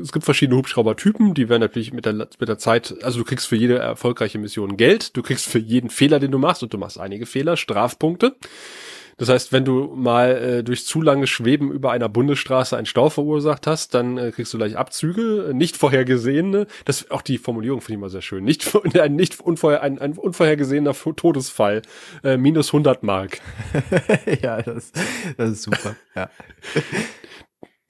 es 0.00 0.12
gibt 0.12 0.24
verschiedene 0.24 0.56
Hubschraubertypen, 0.58 1.34
die 1.34 1.48
werden 1.48 1.60
natürlich 1.60 1.92
mit 1.92 2.06
der, 2.06 2.14
mit 2.14 2.48
der 2.48 2.58
Zeit, 2.58 2.94
also 3.02 3.18
du 3.18 3.24
kriegst 3.24 3.46
für 3.46 3.56
jede 3.56 3.78
erfolgreiche 3.78 4.38
Mission 4.38 4.76
Geld, 4.76 5.16
du 5.16 5.22
kriegst 5.22 5.46
für 5.46 5.58
jeden 5.58 5.90
Fehler, 5.90 6.20
den 6.20 6.30
du 6.30 6.38
machst, 6.38 6.62
und 6.62 6.72
du 6.72 6.78
machst 6.78 6.98
einige 6.98 7.26
Fehler, 7.26 7.56
Strafpunkte. 7.56 8.36
Das 9.20 9.28
heißt, 9.28 9.52
wenn 9.52 9.66
du 9.66 9.92
mal 9.94 10.30
äh, 10.30 10.64
durch 10.64 10.86
zu 10.86 11.02
lange 11.02 11.26
Schweben 11.26 11.70
über 11.70 11.92
einer 11.92 12.08
Bundesstraße 12.08 12.74
einen 12.74 12.86
Stau 12.86 13.10
verursacht 13.10 13.66
hast, 13.66 13.92
dann 13.92 14.16
äh, 14.16 14.32
kriegst 14.32 14.54
du 14.54 14.56
gleich 14.56 14.78
Abzüge, 14.78 15.50
äh, 15.50 15.52
nicht 15.52 15.76
vorhergesehene. 15.76 16.66
Das 16.86 17.10
auch 17.10 17.20
die 17.20 17.36
Formulierung 17.36 17.82
finde 17.82 17.96
ich 17.96 18.00
mal 18.00 18.08
sehr 18.08 18.22
schön. 18.22 18.44
Nicht 18.44 18.74
ein 18.96 19.16
nicht 19.16 19.38
unvorher 19.38 19.82
ein, 19.82 19.98
ein 19.98 20.14
unvorhergesehener 20.14 20.94
Todesfall 20.94 21.82
äh, 22.24 22.38
minus 22.38 22.68
100 22.68 23.02
Mark. 23.02 23.40
ja, 24.42 24.62
das, 24.62 24.90
das 25.36 25.50
ist 25.50 25.62
super. 25.64 25.96
Ja. 26.16 26.30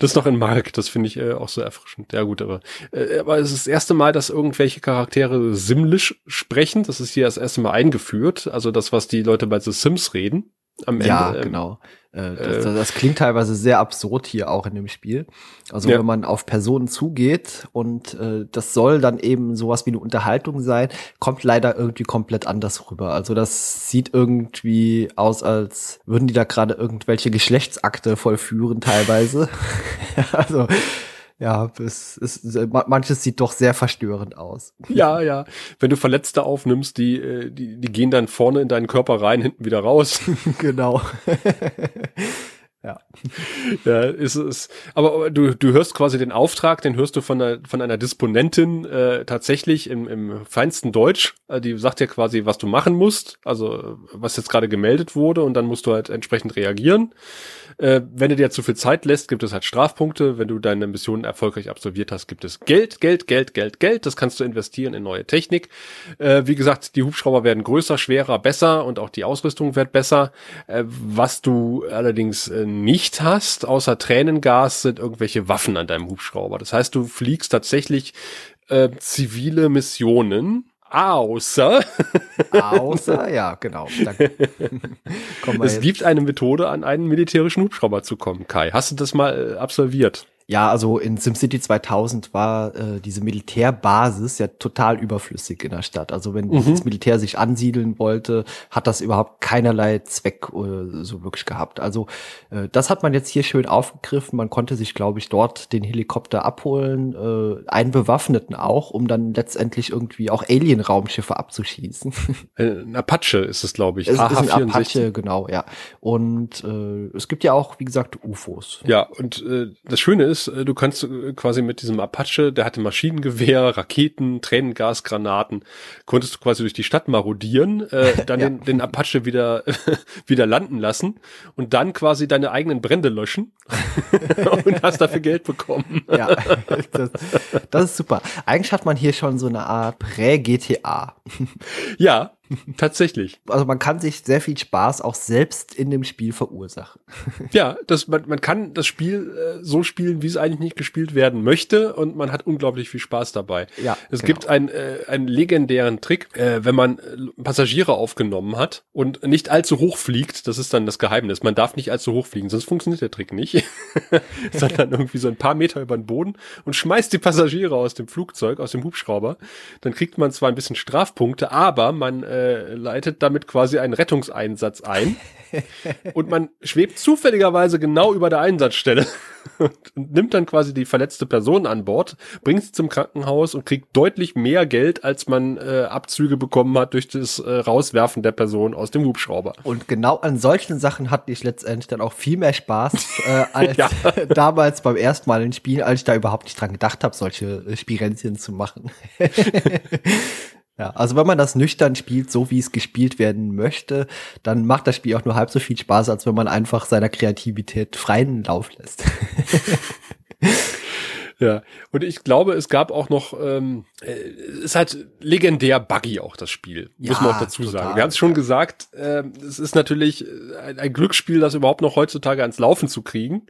Das 0.00 0.12
ist 0.12 0.16
noch 0.16 0.24
in 0.24 0.38
Mark, 0.38 0.72
das 0.72 0.88
finde 0.88 1.08
ich 1.08 1.18
äh, 1.18 1.32
auch 1.32 1.50
so 1.50 1.60
erfrischend. 1.60 2.14
Ja 2.14 2.22
gut, 2.22 2.40
aber, 2.40 2.60
äh, 2.90 3.18
aber 3.18 3.38
es 3.38 3.52
ist 3.52 3.66
das 3.66 3.66
erste 3.66 3.92
Mal, 3.92 4.12
dass 4.12 4.30
irgendwelche 4.30 4.80
Charaktere 4.80 5.54
simlisch 5.54 6.22
sprechen. 6.26 6.84
Das 6.84 7.00
ist 7.00 7.12
hier 7.12 7.26
das 7.26 7.36
erste 7.36 7.60
Mal 7.60 7.72
eingeführt. 7.72 8.48
Also 8.48 8.70
das, 8.70 8.92
was 8.92 9.08
die 9.08 9.22
Leute 9.22 9.46
bei 9.46 9.60
The 9.60 9.72
Sims 9.72 10.14
reden. 10.14 10.54
Am 10.86 10.96
Ende. 10.96 11.06
Ja, 11.08 11.32
genau. 11.32 11.78
Äh, 12.12 12.34
das, 12.34 12.64
das, 12.64 12.94
klingt 12.94 13.18
teilweise 13.18 13.54
sehr 13.54 13.78
absurd 13.78 14.26
hier 14.26 14.50
auch 14.50 14.66
in 14.66 14.74
dem 14.74 14.88
Spiel. 14.88 15.26
Also 15.70 15.88
ja. 15.88 15.98
wenn 15.98 16.06
man 16.06 16.24
auf 16.24 16.44
Personen 16.44 16.88
zugeht 16.88 17.68
und 17.72 18.14
äh, 18.14 18.46
das 18.50 18.74
soll 18.74 19.00
dann 19.00 19.20
eben 19.20 19.54
sowas 19.54 19.86
wie 19.86 19.90
eine 19.90 20.00
Unterhaltung 20.00 20.60
sein, 20.60 20.88
kommt 21.20 21.44
leider 21.44 21.76
irgendwie 21.76 22.02
komplett 22.02 22.48
anders 22.48 22.90
rüber. 22.90 23.14
Also 23.14 23.34
das 23.34 23.88
sieht 23.88 24.12
irgendwie 24.12 25.08
aus, 25.14 25.44
als 25.44 26.00
würden 26.04 26.26
die 26.26 26.34
da 26.34 26.42
gerade 26.42 26.74
irgendwelche 26.74 27.30
Geschlechtsakte 27.30 28.16
vollführen 28.16 28.80
teilweise. 28.80 29.48
also 30.32 30.66
ja, 31.40 31.72
es 31.82 32.18
ist, 32.18 32.44
manches 32.70 33.22
sieht 33.22 33.40
doch 33.40 33.52
sehr 33.52 33.72
verstörend 33.74 34.36
aus. 34.36 34.74
Ja, 34.90 35.20
ja. 35.22 35.46
Wenn 35.78 35.88
du 35.88 35.96
Verletzte 35.96 36.42
aufnimmst, 36.42 36.98
die, 36.98 37.16
äh, 37.16 37.50
die, 37.50 37.80
die 37.80 37.92
gehen 37.92 38.10
dann 38.10 38.28
vorne 38.28 38.60
in 38.60 38.68
deinen 38.68 38.86
Körper 38.86 39.22
rein, 39.22 39.40
hinten 39.40 39.64
wieder 39.64 39.80
raus. 39.80 40.20
genau. 40.58 41.00
Ja. 42.82 42.98
ja, 43.84 44.02
ist 44.04 44.36
es. 44.36 44.70
Aber 44.94 45.30
du, 45.30 45.54
du 45.54 45.72
hörst 45.72 45.94
quasi 45.94 46.16
den 46.16 46.32
Auftrag, 46.32 46.80
den 46.80 46.96
hörst 46.96 47.14
du 47.14 47.20
von 47.20 47.40
einer, 47.40 47.58
von 47.68 47.82
einer 47.82 47.98
Disponentin 47.98 48.86
äh, 48.86 49.26
tatsächlich 49.26 49.90
im, 49.90 50.08
im 50.08 50.46
feinsten 50.46 50.90
Deutsch. 50.90 51.34
Äh, 51.48 51.60
die 51.60 51.76
sagt 51.76 52.00
dir 52.00 52.06
quasi, 52.06 52.46
was 52.46 52.56
du 52.56 52.66
machen 52.66 52.94
musst, 52.94 53.38
also 53.44 53.98
was 54.12 54.36
jetzt 54.38 54.48
gerade 54.48 54.68
gemeldet 54.68 55.14
wurde 55.14 55.42
und 55.42 55.54
dann 55.54 55.66
musst 55.66 55.86
du 55.86 55.92
halt 55.92 56.08
entsprechend 56.08 56.56
reagieren. 56.56 57.12
Äh, 57.76 58.02
wenn 58.14 58.30
du 58.30 58.36
dir 58.36 58.50
zu 58.50 58.62
viel 58.62 58.76
Zeit 58.76 59.04
lässt, 59.04 59.28
gibt 59.28 59.42
es 59.42 59.52
halt 59.52 59.64
Strafpunkte. 59.64 60.38
Wenn 60.38 60.48
du 60.48 60.58
deine 60.58 60.86
Mission 60.86 61.24
erfolgreich 61.24 61.68
absolviert 61.68 62.12
hast, 62.12 62.28
gibt 62.28 62.44
es 62.44 62.60
Geld, 62.60 63.00
Geld, 63.00 63.26
Geld, 63.26 63.54
Geld, 63.54 63.80
Geld. 63.80 64.06
Das 64.06 64.16
kannst 64.16 64.40
du 64.40 64.44
investieren 64.44 64.94
in 64.94 65.02
neue 65.02 65.26
Technik. 65.26 65.68
Äh, 66.18 66.42
wie 66.46 66.54
gesagt, 66.54 66.96
die 66.96 67.02
Hubschrauber 67.02 67.44
werden 67.44 67.62
größer, 67.64 67.98
schwerer, 67.98 68.38
besser 68.38 68.84
und 68.84 68.98
auch 68.98 69.10
die 69.10 69.24
Ausrüstung 69.24 69.76
wird 69.76 69.92
besser. 69.92 70.32
Äh, 70.66 70.84
was 70.86 71.42
du 71.42 71.84
allerdings 71.90 72.48
äh, 72.48 72.66
nicht 72.70 73.20
hast, 73.20 73.66
außer 73.66 73.98
Tränengas, 73.98 74.82
sind 74.82 74.98
irgendwelche 74.98 75.48
Waffen 75.48 75.76
an 75.76 75.86
deinem 75.86 76.08
Hubschrauber. 76.08 76.58
Das 76.58 76.72
heißt, 76.72 76.94
du 76.94 77.04
fliegst 77.04 77.52
tatsächlich 77.52 78.14
äh, 78.68 78.88
zivile 78.98 79.68
Missionen, 79.68 80.70
Außer. 80.90 81.84
Außer, 82.50 83.30
ja, 83.30 83.54
genau. 83.54 83.86
es 85.62 85.80
gibt 85.80 86.02
eine 86.02 86.20
Methode, 86.20 86.68
an 86.68 86.82
einen 86.82 87.06
militärischen 87.06 87.62
Hubschrauber 87.62 88.02
zu 88.02 88.16
kommen, 88.16 88.48
Kai. 88.48 88.70
Hast 88.72 88.90
du 88.90 88.96
das 88.96 89.14
mal 89.14 89.52
äh, 89.52 89.58
absolviert? 89.58 90.26
Ja, 90.50 90.68
also 90.68 90.98
in 90.98 91.16
SimCity 91.16 91.60
2000 91.60 92.34
war 92.34 92.74
äh, 92.74 93.00
diese 93.00 93.22
Militärbasis 93.22 94.38
ja 94.38 94.48
total 94.48 94.98
überflüssig 94.98 95.62
in 95.62 95.70
der 95.70 95.82
Stadt. 95.82 96.12
Also 96.12 96.34
wenn 96.34 96.48
mhm. 96.48 96.64
das 96.68 96.84
Militär 96.84 97.20
sich 97.20 97.38
ansiedeln 97.38 98.00
wollte, 98.00 98.44
hat 98.68 98.88
das 98.88 99.00
überhaupt 99.00 99.40
keinerlei 99.40 100.00
Zweck 100.00 100.48
äh, 100.48 101.04
so 101.04 101.22
wirklich 101.22 101.44
gehabt. 101.44 101.78
Also 101.78 102.08
äh, 102.50 102.68
das 102.72 102.90
hat 102.90 103.04
man 103.04 103.14
jetzt 103.14 103.28
hier 103.28 103.44
schön 103.44 103.64
aufgegriffen. 103.64 104.36
Man 104.38 104.50
konnte 104.50 104.74
sich, 104.74 104.94
glaube 104.94 105.20
ich, 105.20 105.28
dort 105.28 105.72
den 105.72 105.84
Helikopter 105.84 106.44
abholen, 106.44 107.14
äh, 107.14 107.68
einen 107.68 107.92
bewaffneten 107.92 108.56
auch, 108.56 108.90
um 108.90 109.06
dann 109.06 109.34
letztendlich 109.34 109.90
irgendwie 109.90 110.30
auch 110.30 110.42
Alien-Raumschiffe 110.48 111.36
abzuschießen. 111.36 112.12
Äh, 112.56 112.80
ein 112.82 112.96
Apache 112.96 113.38
ist 113.38 113.64
es, 113.64 113.72
glaube 113.72 114.00
ich. 114.00 114.08
Es 114.08 114.14
ist 114.14 114.20
ein 114.20 114.50
Apache, 114.50 115.12
genau, 115.12 115.46
ja. 115.48 115.64
Und 116.00 116.64
äh, 116.64 117.16
es 117.16 117.28
gibt 117.28 117.44
ja 117.44 117.52
auch, 117.52 117.78
wie 117.78 117.84
gesagt, 117.84 118.18
UFOs. 118.24 118.80
Ja, 118.86 119.02
und 119.02 119.44
äh, 119.46 119.68
das 119.84 120.00
Schöne 120.00 120.24
ist, 120.24 120.39
ist, 120.48 120.54
äh, 120.54 120.64
du 120.64 120.74
kannst 120.74 121.04
äh, 121.04 121.32
quasi 121.34 121.62
mit 121.62 121.82
diesem 121.82 122.00
Apache, 122.00 122.52
der 122.52 122.64
hatte 122.64 122.80
Maschinengewehr, 122.80 123.76
Raketen, 123.76 124.40
Tränengasgranaten, 124.40 125.64
konntest 126.06 126.34
du 126.34 126.38
quasi 126.38 126.62
durch 126.62 126.72
die 126.72 126.84
Stadt 126.84 127.08
marodieren, 127.08 127.88
äh, 127.90 128.12
dann 128.26 128.40
ja. 128.40 128.48
den, 128.48 128.60
den 128.60 128.80
Apache 128.80 129.24
wieder, 129.24 129.64
wieder 130.26 130.46
landen 130.46 130.78
lassen 130.78 131.20
und 131.56 131.74
dann 131.74 131.92
quasi 131.92 132.28
deine 132.28 132.50
eigenen 132.50 132.80
Brände 132.80 133.08
löschen 133.08 133.52
und 134.64 134.82
hast 134.82 135.00
dafür 135.00 135.20
Geld 135.20 135.44
bekommen. 135.44 136.04
ja, 136.08 136.36
das, 136.92 137.10
das 137.70 137.84
ist 137.84 137.96
super. 137.96 138.22
Eigentlich 138.46 138.72
hat 138.72 138.84
man 138.84 138.96
hier 138.96 139.12
schon 139.12 139.38
so 139.38 139.46
eine 139.46 139.66
Art 139.66 139.98
Prä-GTA. 139.98 141.16
ja, 141.98 142.32
Tatsächlich. 142.76 143.40
Also 143.48 143.64
man 143.64 143.78
kann 143.78 144.00
sich 144.00 144.22
sehr 144.24 144.40
viel 144.40 144.58
Spaß 144.58 145.02
auch 145.02 145.14
selbst 145.14 145.74
in 145.74 145.90
dem 145.90 146.04
Spiel 146.04 146.32
verursachen. 146.32 147.00
Ja, 147.52 147.76
das, 147.86 148.06
man, 148.06 148.24
man 148.28 148.40
kann 148.40 148.74
das 148.74 148.86
Spiel 148.86 149.36
äh, 149.36 149.64
so 149.64 149.82
spielen, 149.82 150.22
wie 150.22 150.26
es 150.26 150.36
eigentlich 150.36 150.60
nicht 150.60 150.76
gespielt 150.76 151.14
werden 151.14 151.42
möchte 151.42 151.94
und 151.94 152.16
man 152.16 152.30
hat 152.30 152.46
unglaublich 152.46 152.88
viel 152.88 153.00
Spaß 153.00 153.32
dabei. 153.32 153.66
Ja, 153.82 153.96
es 154.10 154.20
genau. 154.20 154.26
gibt 154.26 154.48
ein, 154.48 154.68
äh, 154.68 154.98
einen 155.08 155.26
legendären 155.26 156.00
Trick, 156.00 156.28
äh, 156.36 156.64
wenn 156.64 156.74
man 156.74 156.98
äh, 156.98 157.42
Passagiere 157.42 157.94
aufgenommen 157.94 158.56
hat 158.56 158.84
und 158.92 159.26
nicht 159.26 159.48
allzu 159.48 159.78
hoch 159.78 159.96
fliegt, 159.96 160.46
das 160.46 160.58
ist 160.58 160.72
dann 160.72 160.86
das 160.86 160.98
Geheimnis. 160.98 161.42
Man 161.42 161.54
darf 161.54 161.76
nicht 161.76 161.90
allzu 161.90 162.12
hoch 162.12 162.26
fliegen, 162.26 162.50
sonst 162.50 162.64
funktioniert 162.64 163.00
der 163.00 163.10
Trick 163.10 163.32
nicht. 163.32 163.64
Sondern 164.52 164.92
irgendwie 164.92 165.18
so 165.18 165.28
ein 165.28 165.36
paar 165.36 165.54
Meter 165.54 165.80
über 165.80 165.96
den 165.96 166.06
Boden 166.06 166.34
und 166.64 166.74
schmeißt 166.74 167.12
die 167.12 167.18
Passagiere 167.18 167.74
aus 167.74 167.94
dem 167.94 168.06
Flugzeug, 168.06 168.60
aus 168.60 168.72
dem 168.72 168.84
Hubschrauber. 168.84 169.38
Dann 169.80 169.94
kriegt 169.94 170.18
man 170.18 170.30
zwar 170.30 170.50
ein 170.50 170.54
bisschen 170.54 170.76
Strafpunkte, 170.76 171.50
aber 171.50 171.92
man 171.92 172.22
äh, 172.22 172.39
äh, 172.40 172.74
leitet 172.74 173.22
damit 173.22 173.46
quasi 173.46 173.78
einen 173.78 173.94
Rettungseinsatz 173.94 174.80
ein. 174.80 175.16
und 176.14 176.30
man 176.30 176.48
schwebt 176.62 176.98
zufälligerweise 176.98 177.78
genau 177.78 178.14
über 178.14 178.30
der 178.30 178.40
Einsatzstelle 178.40 179.06
und, 179.58 179.72
nimmt 179.94 180.34
dann 180.34 180.46
quasi 180.46 180.72
die 180.72 180.84
verletzte 180.84 181.26
Person 181.26 181.66
an 181.66 181.84
Bord, 181.84 182.16
bringt 182.42 182.62
sie 182.62 182.72
zum 182.72 182.88
Krankenhaus 182.88 183.54
und 183.54 183.66
kriegt 183.66 183.96
deutlich 183.96 184.34
mehr 184.34 184.66
Geld, 184.66 185.04
als 185.04 185.28
man 185.28 185.56
äh, 185.56 185.86
Abzüge 185.88 186.36
bekommen 186.36 186.76
hat 186.78 186.94
durch 186.94 187.08
das 187.08 187.38
äh, 187.38 187.50
Rauswerfen 187.50 188.22
der 188.22 188.32
Person 188.32 188.74
aus 188.74 188.90
dem 188.90 189.04
Hubschrauber. 189.04 189.54
Und 189.64 189.88
genau 189.88 190.16
an 190.16 190.38
solchen 190.38 190.78
Sachen 190.78 191.10
hatte 191.10 191.32
ich 191.32 191.42
letztendlich 191.42 191.88
dann 191.88 192.00
auch 192.00 192.12
viel 192.12 192.36
mehr 192.36 192.52
Spaß 192.52 193.20
äh, 193.26 193.44
als 193.52 193.76
ja. 193.76 193.88
damals 194.28 194.82
beim 194.82 194.96
ersten 194.96 195.28
Mal 195.28 195.42
in 195.42 195.52
Spiel, 195.52 195.82
als 195.82 196.00
ich 196.00 196.04
da 196.04 196.14
überhaupt 196.14 196.44
nicht 196.44 196.60
dran 196.60 196.72
gedacht 196.72 197.04
habe, 197.04 197.14
solche 197.14 197.64
äh, 197.66 197.76
Spirenzien 197.76 198.36
zu 198.36 198.52
machen. 198.52 198.90
Ja, 200.80 200.90
also 200.94 201.14
wenn 201.14 201.26
man 201.26 201.36
das 201.36 201.56
nüchtern 201.56 201.94
spielt, 201.94 202.30
so 202.30 202.50
wie 202.50 202.58
es 202.58 202.72
gespielt 202.72 203.18
werden 203.18 203.54
möchte, 203.54 204.06
dann 204.42 204.64
macht 204.64 204.86
das 204.86 204.96
Spiel 204.96 205.14
auch 205.14 205.26
nur 205.26 205.34
halb 205.34 205.50
so 205.50 205.60
viel 205.60 205.76
Spaß, 205.76 206.08
als 206.08 206.24
wenn 206.24 206.34
man 206.34 206.48
einfach 206.48 206.86
seiner 206.86 207.10
Kreativität 207.10 207.96
freien 207.96 208.42
Lauf 208.44 208.70
lässt. 208.78 209.04
Ja, 211.38 211.62
und 211.90 212.04
ich 212.04 212.22
glaube, 212.22 212.52
es 212.52 212.68
gab 212.68 212.90
auch 212.90 213.08
noch, 213.08 213.32
ähm, 213.42 213.86
äh, 214.02 214.12
ist 214.62 214.74
halt 214.76 215.06
legendär 215.20 215.80
buggy 215.80 216.20
auch 216.20 216.36
das 216.36 216.50
Spiel, 216.50 216.90
ja, 216.98 217.12
muss 217.12 217.22
man 217.22 217.30
auch 217.34 217.40
dazu 217.40 217.62
total, 217.62 217.72
sagen. 217.72 217.96
Wir 217.96 218.02
haben 218.02 218.10
es 218.10 218.18
schon 218.18 218.32
ja. 218.32 218.34
gesagt, 218.34 218.88
äh, 218.92 219.22
es 219.42 219.58
ist 219.58 219.74
natürlich 219.74 220.26
ein, 220.62 220.78
ein 220.78 220.92
Glücksspiel, 220.92 221.40
das 221.40 221.54
überhaupt 221.54 221.80
noch 221.80 221.96
heutzutage 221.96 222.42
ans 222.42 222.58
Laufen 222.58 222.90
zu 222.90 223.00
kriegen. 223.00 223.46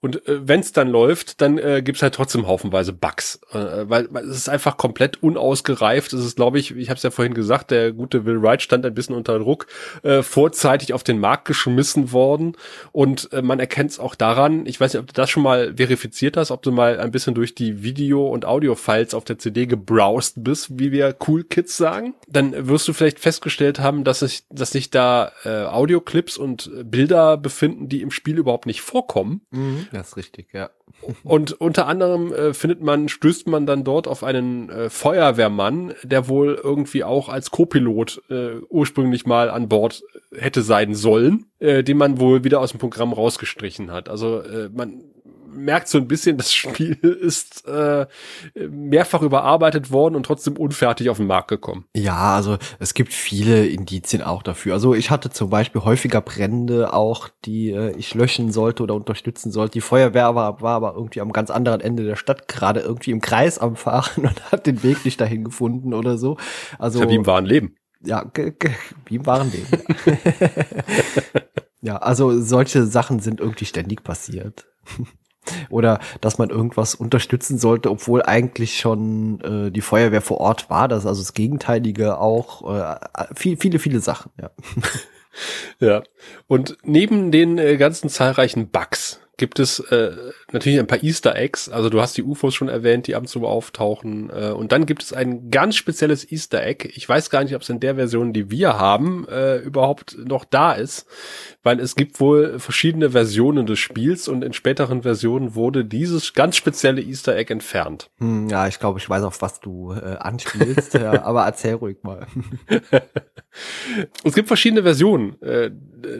Und 0.00 0.26
äh, 0.28 0.46
wenn 0.46 0.60
es 0.60 0.72
dann 0.72 0.88
läuft, 0.88 1.40
dann 1.40 1.58
äh, 1.58 1.82
gibt 1.82 2.00
halt 2.02 2.14
trotzdem 2.14 2.46
haufenweise 2.46 2.92
Bugs, 2.92 3.40
äh, 3.52 3.58
weil, 3.88 4.06
weil 4.10 4.24
es 4.26 4.36
ist 4.36 4.48
einfach 4.48 4.76
komplett 4.76 5.22
unausgereift. 5.22 6.12
Es 6.12 6.24
ist, 6.24 6.36
glaube 6.36 6.60
ich, 6.60 6.76
ich 6.76 6.88
habe 6.88 6.98
es 6.98 7.02
ja 7.02 7.10
vorhin 7.10 7.34
gesagt, 7.34 7.72
der 7.72 7.92
gute 7.92 8.24
Will 8.24 8.40
Wright 8.40 8.62
stand 8.62 8.86
ein 8.86 8.94
bisschen 8.94 9.16
unter 9.16 9.38
Druck, 9.40 9.66
äh, 10.04 10.22
vorzeitig 10.22 10.92
auf 10.92 11.02
den 11.02 11.18
Markt 11.18 11.46
geschmissen 11.46 12.12
worden. 12.12 12.56
Und 12.92 13.32
äh, 13.32 13.42
man 13.42 13.58
erkennt 13.58 13.90
es 13.90 13.98
auch 13.98 14.14
daran, 14.14 14.66
ich 14.66 14.80
weiß 14.80 14.92
nicht, 14.92 15.00
ob 15.00 15.08
du 15.08 15.14
das 15.14 15.30
schon 15.30 15.42
mal 15.42 15.74
verifiziert 15.76 16.36
hast, 16.36 16.52
ob 16.52 16.62
du 16.62 16.70
mal 16.70 17.00
ein 17.00 17.10
bisschen 17.10 17.34
durch 17.34 17.56
die 17.56 17.82
Video- 17.82 18.28
und 18.28 18.44
Audio-Files 18.44 19.14
auf 19.14 19.24
der 19.24 19.38
CD 19.38 19.66
gebrowst 19.66 20.44
bist, 20.44 20.78
wie 20.78 20.92
wir 20.92 21.16
Cool 21.26 21.42
Kids 21.42 21.76
sagen. 21.76 22.14
Dann 22.28 22.68
wirst 22.68 22.86
du 22.86 22.92
vielleicht 22.92 23.18
festgestellt 23.18 23.80
haben, 23.80 24.04
dass, 24.04 24.20
sich, 24.20 24.44
dass 24.48 24.70
sich 24.70 24.90
da 24.90 25.32
äh, 25.44 25.64
Audioclips 25.64 26.38
und 26.38 26.70
Bilder 26.84 27.36
befinden, 27.36 27.88
die 27.88 28.02
im 28.02 28.12
Spiel 28.12 28.38
überhaupt 28.38 28.66
nicht 28.66 28.80
vorkommen. 28.80 29.40
Mhm 29.50 29.87
das 29.92 30.08
ist 30.08 30.16
richtig, 30.16 30.48
ja. 30.52 30.70
Und 31.24 31.52
unter 31.60 31.86
anderem 31.86 32.32
äh, 32.32 32.54
findet 32.54 32.82
man, 32.82 33.08
stößt 33.08 33.46
man 33.48 33.66
dann 33.66 33.84
dort 33.84 34.08
auf 34.08 34.24
einen 34.24 34.68
äh, 34.70 34.90
Feuerwehrmann, 34.90 35.94
der 36.02 36.28
wohl 36.28 36.60
irgendwie 36.62 37.04
auch 37.04 37.28
als 37.28 37.50
Co-Pilot 37.50 38.22
äh, 38.30 38.60
ursprünglich 38.68 39.26
mal 39.26 39.50
an 39.50 39.68
Bord 39.68 40.02
hätte 40.36 40.62
sein 40.62 40.94
sollen, 40.94 41.46
äh, 41.58 41.82
den 41.82 41.96
man 41.96 42.18
wohl 42.20 42.44
wieder 42.44 42.60
aus 42.60 42.70
dem 42.70 42.80
Programm 42.80 43.12
rausgestrichen 43.12 43.90
hat. 43.90 44.08
Also 44.08 44.40
äh, 44.40 44.68
man 44.72 45.04
merkt 45.58 45.88
so 45.88 45.98
ein 45.98 46.08
bisschen, 46.08 46.36
das 46.36 46.52
Spiel 46.52 46.92
ist 47.20 47.66
äh, 47.66 48.06
mehrfach 48.54 49.22
überarbeitet 49.22 49.90
worden 49.90 50.14
und 50.16 50.24
trotzdem 50.24 50.56
unfertig 50.56 51.10
auf 51.10 51.18
den 51.18 51.26
Markt 51.26 51.48
gekommen. 51.48 51.84
Ja, 51.94 52.34
also 52.34 52.58
es 52.78 52.94
gibt 52.94 53.12
viele 53.12 53.66
Indizien 53.66 54.22
auch 54.22 54.42
dafür. 54.42 54.74
Also 54.74 54.94
ich 54.94 55.10
hatte 55.10 55.30
zum 55.30 55.50
Beispiel 55.50 55.82
häufiger 55.82 56.20
Brände 56.20 56.92
auch, 56.92 57.28
die 57.44 57.70
äh, 57.70 57.94
ich 57.96 58.14
löschen 58.14 58.52
sollte 58.52 58.82
oder 58.82 58.94
unterstützen 58.94 59.50
sollte. 59.50 59.72
Die 59.72 59.80
Feuerwehr 59.80 60.34
war, 60.34 60.60
war 60.60 60.74
aber 60.74 60.94
irgendwie 60.94 61.20
am 61.20 61.32
ganz 61.32 61.50
anderen 61.50 61.80
Ende 61.80 62.04
der 62.04 62.16
Stadt, 62.16 62.48
gerade 62.48 62.80
irgendwie 62.80 63.10
im 63.10 63.20
Kreis 63.20 63.58
am 63.58 63.76
Fahren 63.76 64.26
und 64.26 64.52
hat 64.52 64.66
den 64.66 64.82
Weg 64.82 65.04
nicht 65.04 65.20
dahin 65.20 65.44
gefunden 65.44 65.94
oder 65.94 66.18
so. 66.18 66.36
Also 66.78 67.00
ja, 67.00 67.08
wie 67.08 67.16
im 67.16 67.26
wahren 67.26 67.46
Leben. 67.46 67.76
Ja, 68.00 68.30
wie 69.06 69.16
im 69.16 69.26
wahren 69.26 69.50
Leben. 69.50 69.66
ja, 71.80 71.96
also 71.96 72.40
solche 72.40 72.86
Sachen 72.86 73.18
sind 73.18 73.40
irgendwie 73.40 73.64
ständig 73.64 74.04
passiert. 74.04 74.66
Oder 75.70 76.00
dass 76.20 76.38
man 76.38 76.50
irgendwas 76.50 76.94
unterstützen 76.94 77.58
sollte, 77.58 77.90
obwohl 77.90 78.22
eigentlich 78.22 78.78
schon 78.78 79.40
äh, 79.40 79.70
die 79.70 79.80
Feuerwehr 79.80 80.22
vor 80.22 80.38
Ort 80.38 80.70
war. 80.70 80.88
Das 80.88 81.00
ist 81.00 81.06
also 81.06 81.22
das 81.22 81.34
Gegenteilige 81.34 82.18
auch. 82.18 82.74
Äh, 82.74 82.96
viel, 83.34 83.56
viele, 83.56 83.78
viele 83.78 84.00
Sachen, 84.00 84.30
ja. 84.40 84.50
ja. 85.80 86.02
Und 86.46 86.76
neben 86.82 87.30
den 87.30 87.58
äh, 87.58 87.76
ganzen 87.76 88.08
zahlreichen 88.08 88.70
Bugs, 88.70 89.20
gibt 89.38 89.58
es 89.58 89.78
äh, 89.80 90.14
natürlich 90.52 90.78
ein 90.78 90.86
paar 90.86 91.02
Easter 91.02 91.34
Eggs. 91.34 91.68
Also 91.68 91.88
du 91.88 92.00
hast 92.00 92.16
die 92.16 92.22
UFOs 92.22 92.54
schon 92.54 92.68
erwähnt, 92.68 93.06
die 93.06 93.14
ab 93.14 93.22
und 93.22 93.28
zu 93.28 93.46
auftauchen. 93.46 94.30
Äh, 94.30 94.50
und 94.50 94.72
dann 94.72 94.84
gibt 94.84 95.02
es 95.02 95.12
ein 95.12 95.50
ganz 95.50 95.76
spezielles 95.76 96.30
Easter 96.30 96.62
Egg. 96.62 96.90
Ich 96.94 97.08
weiß 97.08 97.30
gar 97.30 97.42
nicht, 97.42 97.54
ob 97.54 97.62
es 97.62 97.68
in 97.70 97.80
der 97.80 97.94
Version, 97.94 98.32
die 98.32 98.50
wir 98.50 98.78
haben, 98.78 99.26
äh, 99.28 99.56
überhaupt 99.58 100.18
noch 100.18 100.44
da 100.44 100.72
ist, 100.72 101.06
weil 101.62 101.80
es 101.80 101.94
gibt 101.94 102.20
wohl 102.20 102.58
verschiedene 102.58 103.10
Versionen 103.10 103.64
des 103.64 103.78
Spiels 103.78 104.28
und 104.28 104.44
in 104.44 104.52
späteren 104.52 105.02
Versionen 105.02 105.54
wurde 105.54 105.84
dieses 105.84 106.34
ganz 106.34 106.56
spezielle 106.56 107.00
Easter 107.00 107.36
Egg 107.36 107.52
entfernt. 107.52 108.10
Hm, 108.18 108.48
ja, 108.48 108.66
ich 108.66 108.78
glaube, 108.78 108.98
ich 108.98 109.08
weiß, 109.08 109.22
auf 109.22 109.40
was 109.40 109.60
du 109.60 109.92
äh, 109.92 110.16
anspielst, 110.18 110.94
ja, 110.94 111.22
aber 111.22 111.44
erzähl 111.44 111.74
ruhig 111.74 111.98
mal. 112.02 112.26
es 114.24 114.34
gibt 114.34 114.48
verschiedene 114.48 114.82
Versionen 114.82 115.40
äh, 115.42 115.70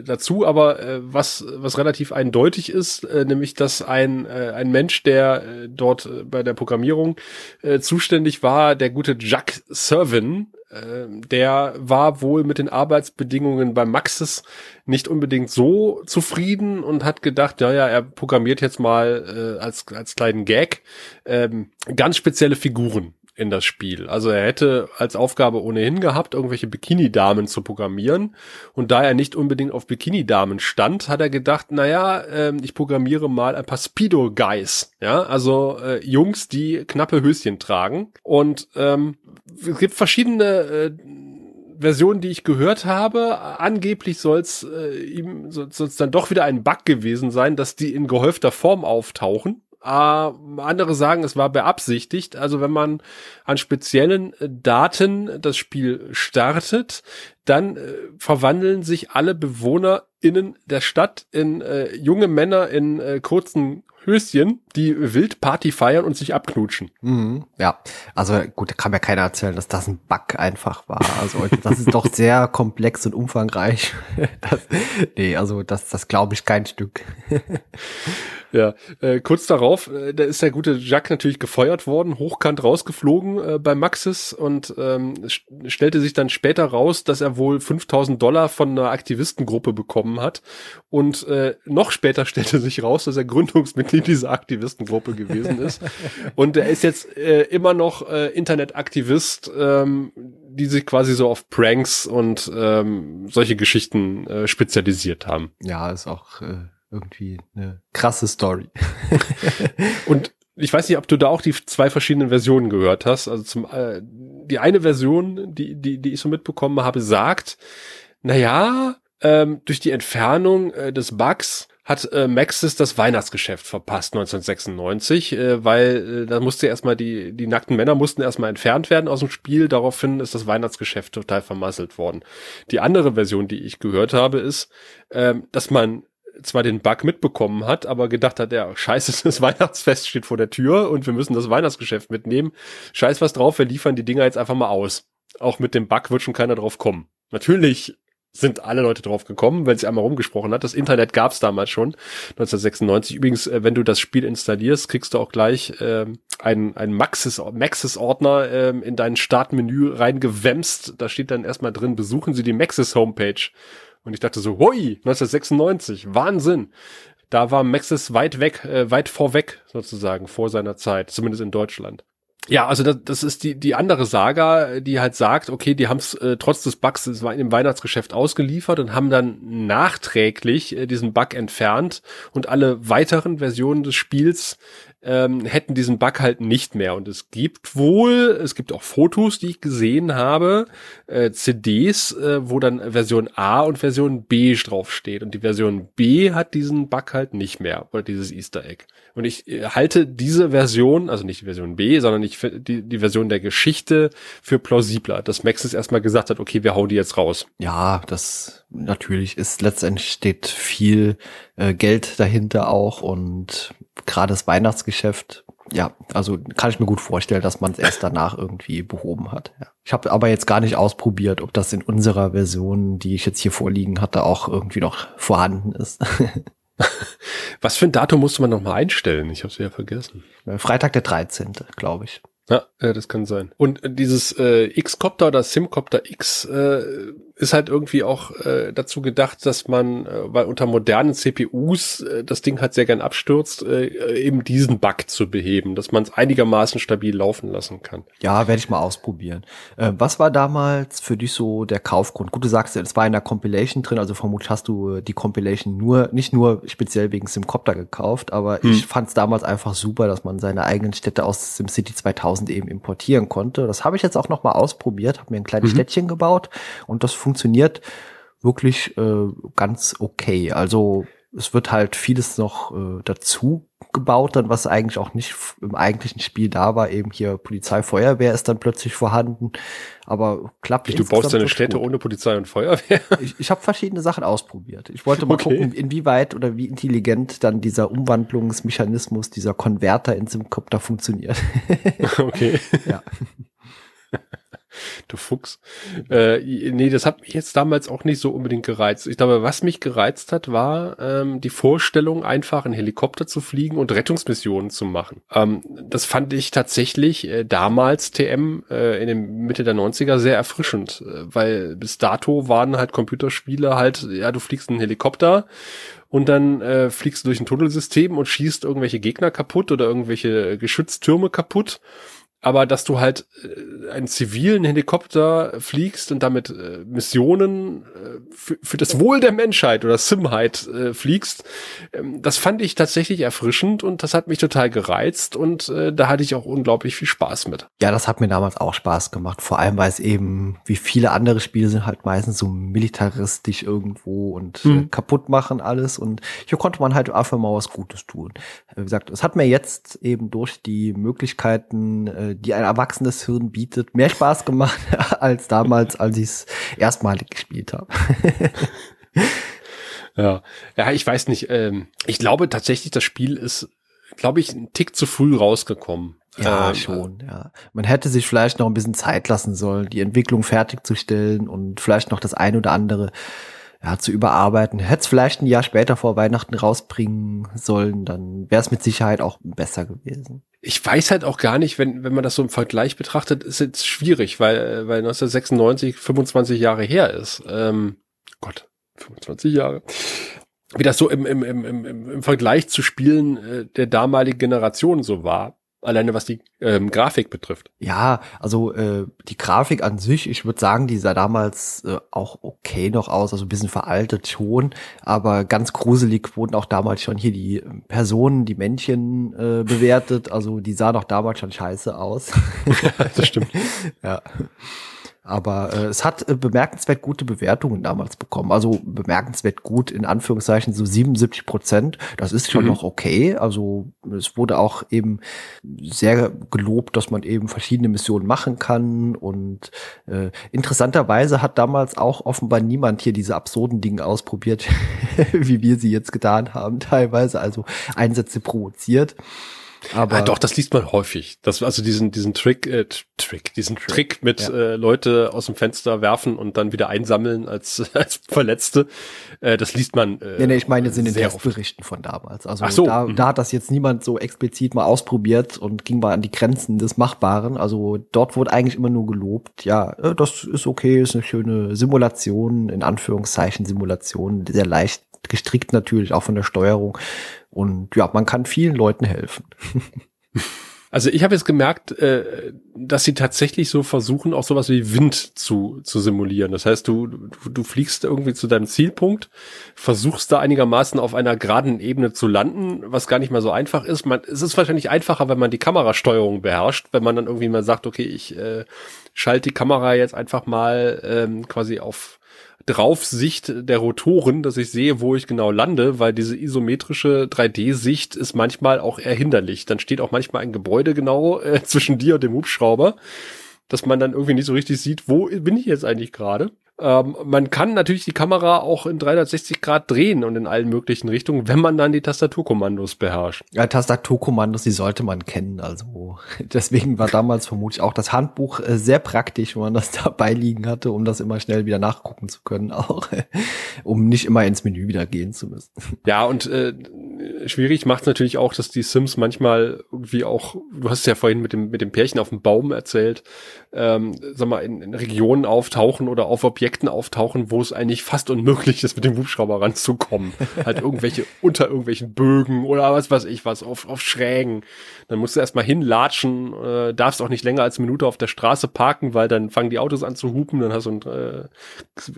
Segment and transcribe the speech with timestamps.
[0.03, 5.03] dazu, aber äh, was, was relativ eindeutig ist, äh, nämlich dass ein, äh, ein Mensch,
[5.03, 7.17] der äh, dort äh, bei der Programmierung
[7.61, 13.85] äh, zuständig war, der gute Jack Servin, äh, der war wohl mit den Arbeitsbedingungen bei
[13.85, 14.43] Maxis
[14.85, 19.85] nicht unbedingt so zufrieden und hat gedacht, ja, ja, er programmiert jetzt mal äh, als,
[19.87, 20.81] als kleinen Gag
[21.25, 24.07] ähm, ganz spezielle Figuren in das Spiel.
[24.07, 28.35] Also er hätte als Aufgabe ohnehin gehabt, irgendwelche Bikini-Damen zu programmieren.
[28.73, 33.29] Und da er nicht unbedingt auf Bikini-Damen stand, hat er gedacht, naja, äh, ich programmiere
[33.29, 34.91] mal ein paar Speedo-Guys.
[35.01, 38.11] Ja, also äh, Jungs, die knappe Höschen tragen.
[38.23, 39.15] Und ähm,
[39.65, 40.91] es gibt verschiedene äh,
[41.79, 46.61] Versionen, die ich gehört habe, angeblich soll es äh, ihm soll's dann doch wieder ein
[46.63, 49.61] Bug gewesen sein, dass die in gehäufter Form auftauchen.
[49.81, 52.35] Uh, andere sagen, es war beabsichtigt.
[52.35, 53.01] Also wenn man
[53.45, 57.01] an speziellen äh, Daten das Spiel startet,
[57.45, 63.83] dann äh, verwandeln sich alle BewohnerInnen der Stadt in äh, junge Männer in äh, kurzen
[64.03, 66.91] Höschen, die wild Party feiern und sich abknutschen.
[67.01, 67.79] Mhm, ja,
[68.15, 71.01] also gut, da kann mir keiner erzählen, dass das ein Bug einfach war.
[71.21, 73.93] Also das ist doch sehr komplex und umfangreich.
[74.41, 74.59] Das,
[75.17, 77.01] nee, also das, das glaube ich kein Stück.
[78.51, 83.37] Ja, äh, kurz darauf, äh, da ist der gute Jack natürlich gefeuert worden, hochkant rausgeflogen
[83.37, 85.13] äh, bei Maxis und ähm,
[85.67, 90.41] stellte sich dann später raus, dass er wohl 5000 Dollar von einer Aktivistengruppe bekommen hat
[90.89, 95.81] und äh, noch später stellte sich raus, dass er Gründungsmitglied dieser Aktivistengruppe gewesen ist
[96.35, 101.49] und er ist jetzt äh, immer noch äh, Internetaktivist, ähm, die sich quasi so auf
[101.49, 105.51] Pranks und ähm, solche Geschichten äh, spezialisiert haben.
[105.61, 106.57] Ja, ist auch äh
[106.91, 108.69] irgendwie eine krasse Story.
[110.07, 113.27] und ich weiß nicht, ob du da auch die zwei verschiedenen Versionen gehört hast.
[113.27, 117.57] Also zum äh, die eine Version, die die die ich so mitbekommen habe, sagt,
[118.21, 124.13] na ja, ähm, durch die Entfernung äh, des Bugs hat äh, Maxis das Weihnachtsgeschäft verpasst
[124.13, 129.07] 1996, äh, weil äh, da musste erstmal die die nackten Männer mussten erstmal entfernt werden
[129.07, 129.67] aus dem Spiel.
[129.67, 132.23] Daraufhin ist das Weihnachtsgeschäft total vermasselt worden.
[132.69, 134.69] Die andere Version, die ich gehört habe, ist,
[135.09, 136.03] ähm, dass man
[136.43, 140.51] zwar den Bug mitbekommen hat, aber gedacht hat, ja, scheiße, das Weihnachtsfest steht vor der
[140.51, 142.51] Tür und wir müssen das Weihnachtsgeschäft mitnehmen.
[142.93, 145.09] Scheiß was drauf, wir liefern die Dinger jetzt einfach mal aus.
[145.39, 147.07] Auch mit dem Bug wird schon keiner drauf kommen.
[147.31, 147.97] Natürlich
[148.31, 150.63] sind alle Leute drauf gekommen, weil sie einmal rumgesprochen hat.
[150.63, 151.95] Das Internet gab es damals schon,
[152.31, 153.15] 1996.
[153.15, 157.59] Übrigens, äh, wenn du das Spiel installierst, kriegst du auch gleich ähm, einen, einen Maxis-Ordner
[157.59, 160.95] Maxis ähm, in dein Startmenü reingewämst.
[160.97, 163.49] Da steht dann erstmal drin, besuchen Sie die Maxis-Homepage.
[164.03, 166.71] Und ich dachte so, hui, 1996, Wahnsinn.
[167.29, 172.03] Da war Maxis weit weg, äh, weit vorweg sozusagen, vor seiner Zeit, zumindest in Deutschland.
[172.49, 175.97] Ja, also das, das ist die, die andere Saga, die halt sagt, okay, die haben
[175.97, 181.33] es äh, trotz des Bugs im Weihnachtsgeschäft ausgeliefert und haben dann nachträglich äh, diesen Bug
[181.33, 184.57] entfernt und alle weiteren Versionen des Spiels
[185.01, 186.95] ähm, hätten diesen Bug halt nicht mehr.
[186.95, 190.65] Und es gibt wohl, es gibt auch Fotos, die ich gesehen habe,
[191.07, 195.23] äh, CDs, äh, wo dann Version A und Version B draufsteht.
[195.23, 198.85] Und die Version B hat diesen Bug halt nicht mehr, oder dieses Easter Egg.
[199.15, 202.99] Und ich äh, halte diese Version, also nicht die Version B, sondern ich die, die
[202.99, 204.09] Version der Geschichte
[204.41, 207.47] für plausibler, dass Maxis erstmal gesagt hat, okay, wir hauen die jetzt raus.
[207.57, 211.17] Ja, das natürlich ist letztendlich steht viel
[211.55, 213.73] äh, Geld dahinter auch und
[214.05, 218.37] gerade das Weihnachtsgeschäft, ja, also kann ich mir gut vorstellen, dass man es erst danach
[218.37, 219.53] irgendwie behoben hat.
[219.59, 219.67] Ja.
[219.83, 223.39] Ich habe aber jetzt gar nicht ausprobiert, ob das in unserer Version, die ich jetzt
[223.39, 226.01] hier vorliegen hatte, auch irgendwie noch vorhanden ist.
[227.61, 229.29] Was für ein Datum musste man noch mal einstellen?
[229.29, 230.23] Ich habe es ja vergessen.
[230.57, 232.21] Freitag der 13., glaube ich.
[232.49, 233.51] Ja, das kann sein.
[233.57, 239.45] Und dieses äh, X-Copter oder Simcopter X äh, ist halt irgendwie auch äh, dazu gedacht,
[239.45, 243.87] dass man, äh, weil unter modernen CPUs äh, das Ding halt sehr gern abstürzt, äh,
[244.21, 248.03] eben diesen Bug zu beheben, dass man es einigermaßen stabil laufen lassen kann.
[248.21, 249.45] Ja, werde ich mal ausprobieren.
[249.77, 252.31] Äh, was war damals für dich so der Kaufgrund?
[252.31, 255.77] Gut, du sagst, es war in der Compilation drin, also vermutlich hast du die Compilation
[255.77, 258.71] nur, nicht nur speziell wegen Simcopter gekauft, aber hm.
[258.71, 262.67] ich fand es damals einfach super, dass man seine eigenen Städte aus SimCity 2000 eben
[262.67, 263.65] importieren konnte.
[263.65, 265.75] Das habe ich jetzt auch noch mal ausprobiert, habe mir ein kleines mhm.
[265.75, 266.49] Städtchen gebaut
[266.85, 267.28] und das funktioniert
[268.41, 270.51] wirklich äh, ganz okay.
[270.51, 275.75] Also es wird halt vieles noch äh, dazu gebaut, dann was eigentlich auch nicht im
[275.75, 276.89] eigentlichen Spiel da war.
[276.89, 279.51] Eben hier Polizei, Feuerwehr ist dann plötzlich vorhanden,
[280.05, 280.97] aber klappt.
[280.97, 281.85] Du baust deine Städte gut.
[281.85, 283.01] ohne Polizei und Feuerwehr?
[283.21, 284.89] Ich, ich habe verschiedene Sachen ausprobiert.
[284.89, 285.55] Ich wollte mal okay.
[285.55, 291.37] gucken, inwieweit oder wie intelligent dann dieser Umwandlungsmechanismus, dieser Konverter in Simcopter funktioniert.
[292.17, 292.59] okay.
[292.85, 293.03] Ja.
[295.09, 295.59] Du Fuchs.
[296.09, 296.39] Äh,
[296.71, 299.07] nee, das hat mich jetzt damals auch nicht so unbedingt gereizt.
[299.07, 303.77] Ich glaube, was mich gereizt hat, war ähm, die Vorstellung, einfach einen Helikopter zu fliegen
[303.77, 305.21] und Rettungsmissionen zu machen.
[305.33, 310.35] Ähm, das fand ich tatsächlich äh, damals TM äh, in den Mitte der 90er sehr
[310.35, 315.47] erfrischend, äh, weil bis dato waren halt Computerspiele halt, ja, du fliegst einen Helikopter
[316.09, 320.57] und dann äh, fliegst du durch ein Tunnelsystem und schießt irgendwelche Gegner kaputt oder irgendwelche
[320.57, 321.79] Geschütztürme kaputt
[322.41, 328.57] aber dass du halt äh, einen zivilen Helikopter fliegst und damit äh, Missionen äh, für,
[328.63, 331.43] für das Wohl der Menschheit oder Simheit äh, fliegst,
[331.91, 336.07] ähm, das fand ich tatsächlich erfrischend und das hat mich total gereizt und äh, da
[336.07, 337.67] hatte ich auch unglaublich viel Spaß mit.
[337.81, 341.11] Ja, das hat mir damals auch Spaß gemacht, vor allem weil es eben, wie viele
[341.11, 344.79] andere Spiele sind halt meistens so militaristisch irgendwo und mhm.
[344.79, 348.33] äh, kaputt machen alles und hier konnte man halt einfach mal was Gutes tun.
[348.75, 353.51] Wie gesagt, es hat mir jetzt eben durch die Möglichkeiten äh, die ein erwachsenes Hirn
[353.51, 354.79] bietet, mehr Spaß gemacht
[355.19, 356.45] als damals, als ich es
[356.77, 357.87] erstmalig gespielt habe.
[360.15, 360.43] ja.
[360.75, 361.49] ja, ich weiß nicht.
[361.49, 363.69] Ähm, ich glaube tatsächlich, das Spiel ist,
[364.17, 366.15] glaube ich, ein Tick zu früh rausgekommen.
[366.37, 367.51] Ja, ähm, schon, ja.
[367.73, 372.11] Man hätte sich vielleicht noch ein bisschen Zeit lassen sollen, die Entwicklung fertigzustellen und vielleicht
[372.11, 373.11] noch das ein oder andere
[373.83, 374.79] ja, zu überarbeiten.
[374.79, 379.21] Hätte es vielleicht ein Jahr später vor Weihnachten rausbringen sollen, dann wäre es mit Sicherheit
[379.21, 380.43] auch besser gewesen.
[380.61, 383.59] Ich weiß halt auch gar nicht, wenn, wenn man das so im Vergleich betrachtet, ist
[383.59, 387.43] jetzt schwierig, weil, weil 1996 25 Jahre her ist.
[387.47, 387.97] Ähm,
[388.41, 388.67] Gott,
[388.97, 389.83] 25 Jahre.
[390.75, 395.01] Wie das so im, im, im, im, im Vergleich zu Spielen äh, der damaligen Generation
[395.01, 395.59] so war.
[395.81, 397.71] Alleine was die ähm, Grafik betrifft.
[397.79, 402.39] Ja, also äh, die Grafik an sich, ich würde sagen, die sah damals äh, auch
[402.41, 407.17] okay noch aus, also ein bisschen veraltet schon, aber ganz gruselig wurden auch damals schon
[407.17, 412.31] hier die Personen, die Männchen äh, bewertet, also die sah doch damals schon scheiße aus.
[413.15, 413.47] das stimmt.
[414.03, 414.21] ja.
[415.23, 418.51] Aber äh, es hat äh, bemerkenswert gute Bewertungen damals bekommen.
[418.51, 421.97] Also bemerkenswert gut, in Anführungszeichen, so 77 Prozent.
[422.17, 422.69] Das ist schon mhm.
[422.69, 423.35] noch okay.
[423.35, 425.19] Also es wurde auch eben
[425.81, 429.15] sehr gelobt, dass man eben verschiedene Missionen machen kann.
[429.15, 429.71] Und
[430.07, 434.67] äh, interessanterweise hat damals auch offenbar niemand hier diese absurden Dinge ausprobiert,
[435.31, 437.39] wie wir sie jetzt getan haben, teilweise.
[437.39, 439.15] Also Einsätze provoziert.
[439.95, 441.37] Aber ah, doch, das liest man häufig.
[441.41, 442.85] Das also diesen diesen Trick äh,
[443.17, 444.49] Trick, diesen Trick, Trick mit ja.
[444.49, 448.87] äh, Leute aus dem Fenster werfen und dann wieder einsammeln als als Verletzte.
[449.39, 450.19] Äh, das liest man.
[450.21, 452.45] Äh, nee, nee, ich meine jetzt in den Testberichten von damals.
[452.45, 453.15] Also Ach so, da, mhm.
[453.15, 456.77] da hat das jetzt niemand so explizit mal ausprobiert und ging mal an die Grenzen
[456.77, 457.57] des Machbaren.
[457.57, 459.65] Also dort wurde eigentlich immer nur gelobt.
[459.65, 465.73] Ja, äh, das ist okay, ist eine schöne Simulation in Anführungszeichen Simulation, sehr leicht gestrickt
[465.73, 466.97] natürlich auch von der Steuerung.
[467.49, 469.45] Und ja, man kann vielen Leuten helfen.
[470.91, 475.37] Also ich habe jetzt gemerkt, äh, dass sie tatsächlich so versuchen, auch sowas wie Wind
[475.37, 476.51] zu, zu simulieren.
[476.51, 479.29] Das heißt, du, du, du fliegst irgendwie zu deinem Zielpunkt,
[479.75, 483.85] versuchst da einigermaßen auf einer geraden Ebene zu landen, was gar nicht mal so einfach
[483.85, 484.07] ist.
[484.07, 487.63] Man, es ist wahrscheinlich einfacher, wenn man die Kamerasteuerung beherrscht, wenn man dann irgendwie mal
[487.63, 488.65] sagt, okay, ich äh,
[489.13, 492.18] schalte die Kamera jetzt einfach mal ähm, quasi auf
[492.65, 498.35] Draufsicht der Rotoren, dass ich sehe, wo ich genau lande, weil diese isometrische 3D-Sicht ist
[498.35, 499.65] manchmal auch eher hinderlich.
[499.65, 502.95] Dann steht auch manchmal ein Gebäude genau äh, zwischen dir und dem Hubschrauber,
[503.67, 506.51] dass man dann irgendwie nicht so richtig sieht, wo bin ich jetzt eigentlich gerade.
[506.81, 511.09] Ähm, man kann natürlich die Kamera auch in 360 Grad drehen und in allen möglichen
[511.09, 513.43] Richtungen, wenn man dann die Tastaturkommandos beherrscht.
[513.51, 515.59] Ja, Tastaturkommandos, die sollte man kennen.
[515.59, 520.33] Also deswegen war damals vermutlich auch das Handbuch äh, sehr praktisch, wenn man das dabei
[520.33, 523.07] liegen hatte, um das immer schnell wieder nachgucken zu können, auch
[523.83, 525.71] um nicht immer ins Menü wieder gehen zu müssen.
[526.05, 526.73] Ja, und äh,
[527.47, 531.15] schwierig macht es natürlich auch, dass die Sims manchmal irgendwie auch, du hast es ja
[531.15, 533.23] vorhin mit dem, mit dem Pärchen auf dem Baum erzählt,
[533.73, 538.29] ähm, sag mal, in, in Regionen auftauchen oder auf Objekten auftauchen, wo es eigentlich fast
[538.29, 540.33] unmöglich ist, mit dem Hubschrauber ranzukommen.
[540.63, 544.61] halt irgendwelche, unter irgendwelchen Bögen oder was weiß ich was, auf, auf Schrägen.
[545.09, 548.27] Dann musst du erstmal hinlatschen, äh, darfst auch nicht länger als eine Minute auf der
[548.27, 551.43] Straße parken, weil dann fangen die Autos an zu hupen, dann hast du ein, äh,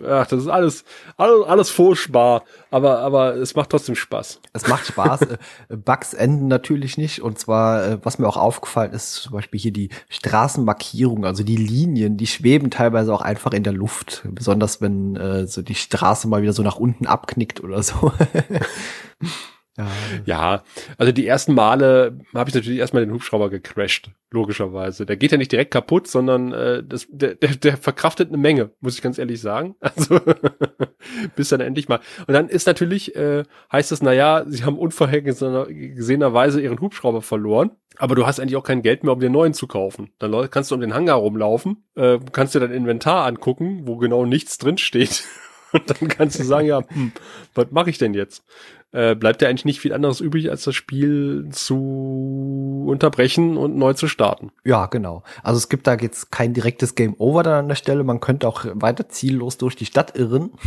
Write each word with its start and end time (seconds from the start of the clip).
ach, 0.06 0.26
das 0.26 0.42
ist 0.42 0.48
alles, 0.48 0.84
alles, 1.16 1.46
alles 1.46 1.70
furchtbar, 1.70 2.44
aber, 2.70 2.98
aber 2.98 3.34
es 3.36 3.54
macht 3.56 3.70
trotzdem 3.70 3.94
Spaß. 3.94 4.40
Es 4.52 4.68
macht 4.68 4.86
Spaß. 4.86 5.22
Äh, 5.68 5.76
Bugs 5.76 6.14
enden 6.14 6.48
natürlich 6.48 6.98
nicht. 6.98 7.22
Und 7.22 7.38
zwar, 7.38 7.84
äh, 7.84 7.98
was 8.02 8.18
mir 8.18 8.26
auch 8.26 8.36
aufgefallen 8.36 8.92
ist, 8.92 9.14
zum 9.14 9.32
Beispiel 9.32 9.60
hier 9.60 9.72
die 9.72 9.90
Straßenmarkierung, 10.08 11.24
also 11.24 11.42
die 11.42 11.56
Linien, 11.56 12.16
die 12.16 12.26
schweben 12.26 12.70
teilweise 12.70 13.12
auch 13.14 13.20
einfach 13.20 13.52
in 13.52 13.62
der 13.62 13.72
Luft. 13.72 14.22
Besonders 14.30 14.80
wenn 14.80 15.16
äh, 15.16 15.46
so 15.46 15.62
die 15.62 15.74
Straße 15.74 16.28
mal 16.28 16.42
wieder 16.42 16.52
so 16.52 16.62
nach 16.62 16.76
unten 16.76 17.06
abknickt 17.06 17.62
oder 17.62 17.82
so. 17.82 18.12
Ja, 19.78 19.86
ja, 20.26 20.62
also 20.98 21.12
die 21.12 21.26
ersten 21.26 21.54
Male 21.54 22.18
habe 22.34 22.50
ich 22.50 22.54
natürlich 22.54 22.78
erstmal 22.78 23.06
den 23.06 23.14
Hubschrauber 23.14 23.48
gecrashed, 23.48 24.10
logischerweise. 24.30 25.06
Der 25.06 25.16
geht 25.16 25.32
ja 25.32 25.38
nicht 25.38 25.50
direkt 25.50 25.70
kaputt, 25.70 26.06
sondern 26.08 26.52
äh, 26.52 26.82
das, 26.84 27.06
der, 27.10 27.36
der, 27.36 27.54
der 27.56 27.78
verkraftet 27.78 28.28
eine 28.28 28.36
Menge, 28.36 28.72
muss 28.80 28.96
ich 28.96 29.02
ganz 29.02 29.18
ehrlich 29.18 29.40
sagen. 29.40 29.74
Also 29.82 30.20
bis 31.36 31.48
dann 31.48 31.60
endlich 31.60 31.88
mal. 31.88 32.00
Und 32.26 32.34
dann 32.34 32.48
ist 32.48 32.66
natürlich, 32.66 33.14
äh, 33.16 33.44
heißt 33.70 33.92
es, 33.92 34.02
naja, 34.02 34.44
sie 34.46 34.64
haben 34.64 34.78
unvorhergesehenerweise 34.78 36.60
ihren 36.60 36.80
Hubschrauber 36.80 37.22
verloren, 37.22 37.72
aber 37.96 38.14
du 38.14 38.26
hast 38.26 38.40
eigentlich 38.40 38.56
auch 38.56 38.64
kein 38.64 38.82
Geld 38.82 39.04
mehr, 39.04 39.12
um 39.12 39.20
den 39.20 39.32
neuen 39.32 39.54
zu 39.54 39.66
kaufen. 39.66 40.10
Dann 40.18 40.50
kannst 40.50 40.70
du 40.70 40.74
um 40.74 40.80
den 40.80 40.94
Hangar 40.94 41.16
rumlaufen, 41.16 41.84
äh, 41.94 42.18
kannst 42.32 42.54
dir 42.54 42.60
dein 42.60 42.72
Inventar 42.72 43.26
angucken, 43.26 43.86
wo 43.86 43.96
genau 43.96 44.26
nichts 44.26 44.58
drin 44.58 44.78
steht. 44.78 45.24
Und 45.72 45.88
dann 45.88 46.08
kannst 46.08 46.38
du 46.38 46.44
sagen, 46.44 46.66
ja, 46.66 46.82
hm, 46.88 47.12
was 47.54 47.66
mache 47.70 47.90
ich 47.90 47.98
denn 47.98 48.14
jetzt? 48.14 48.44
Äh, 48.92 49.14
bleibt 49.14 49.40
ja 49.40 49.48
eigentlich 49.48 49.64
nicht 49.64 49.80
viel 49.80 49.94
anderes 49.94 50.20
übrig, 50.20 50.50
als 50.50 50.64
das 50.64 50.74
Spiel 50.74 51.48
zu 51.50 52.84
unterbrechen 52.86 53.56
und 53.56 53.76
neu 53.76 53.94
zu 53.94 54.06
starten. 54.06 54.52
Ja, 54.64 54.86
genau. 54.86 55.22
Also 55.42 55.56
es 55.56 55.70
gibt 55.70 55.86
da 55.86 55.94
jetzt 55.94 56.30
kein 56.30 56.52
direktes 56.52 56.94
Game 56.94 57.14
Over 57.18 57.42
dann 57.42 57.54
an 57.54 57.68
der 57.68 57.74
Stelle. 57.74 58.04
Man 58.04 58.20
könnte 58.20 58.46
auch 58.46 58.66
weiter 58.74 59.08
ziellos 59.08 59.56
durch 59.56 59.76
die 59.76 59.86
Stadt 59.86 60.16
irren. 60.16 60.50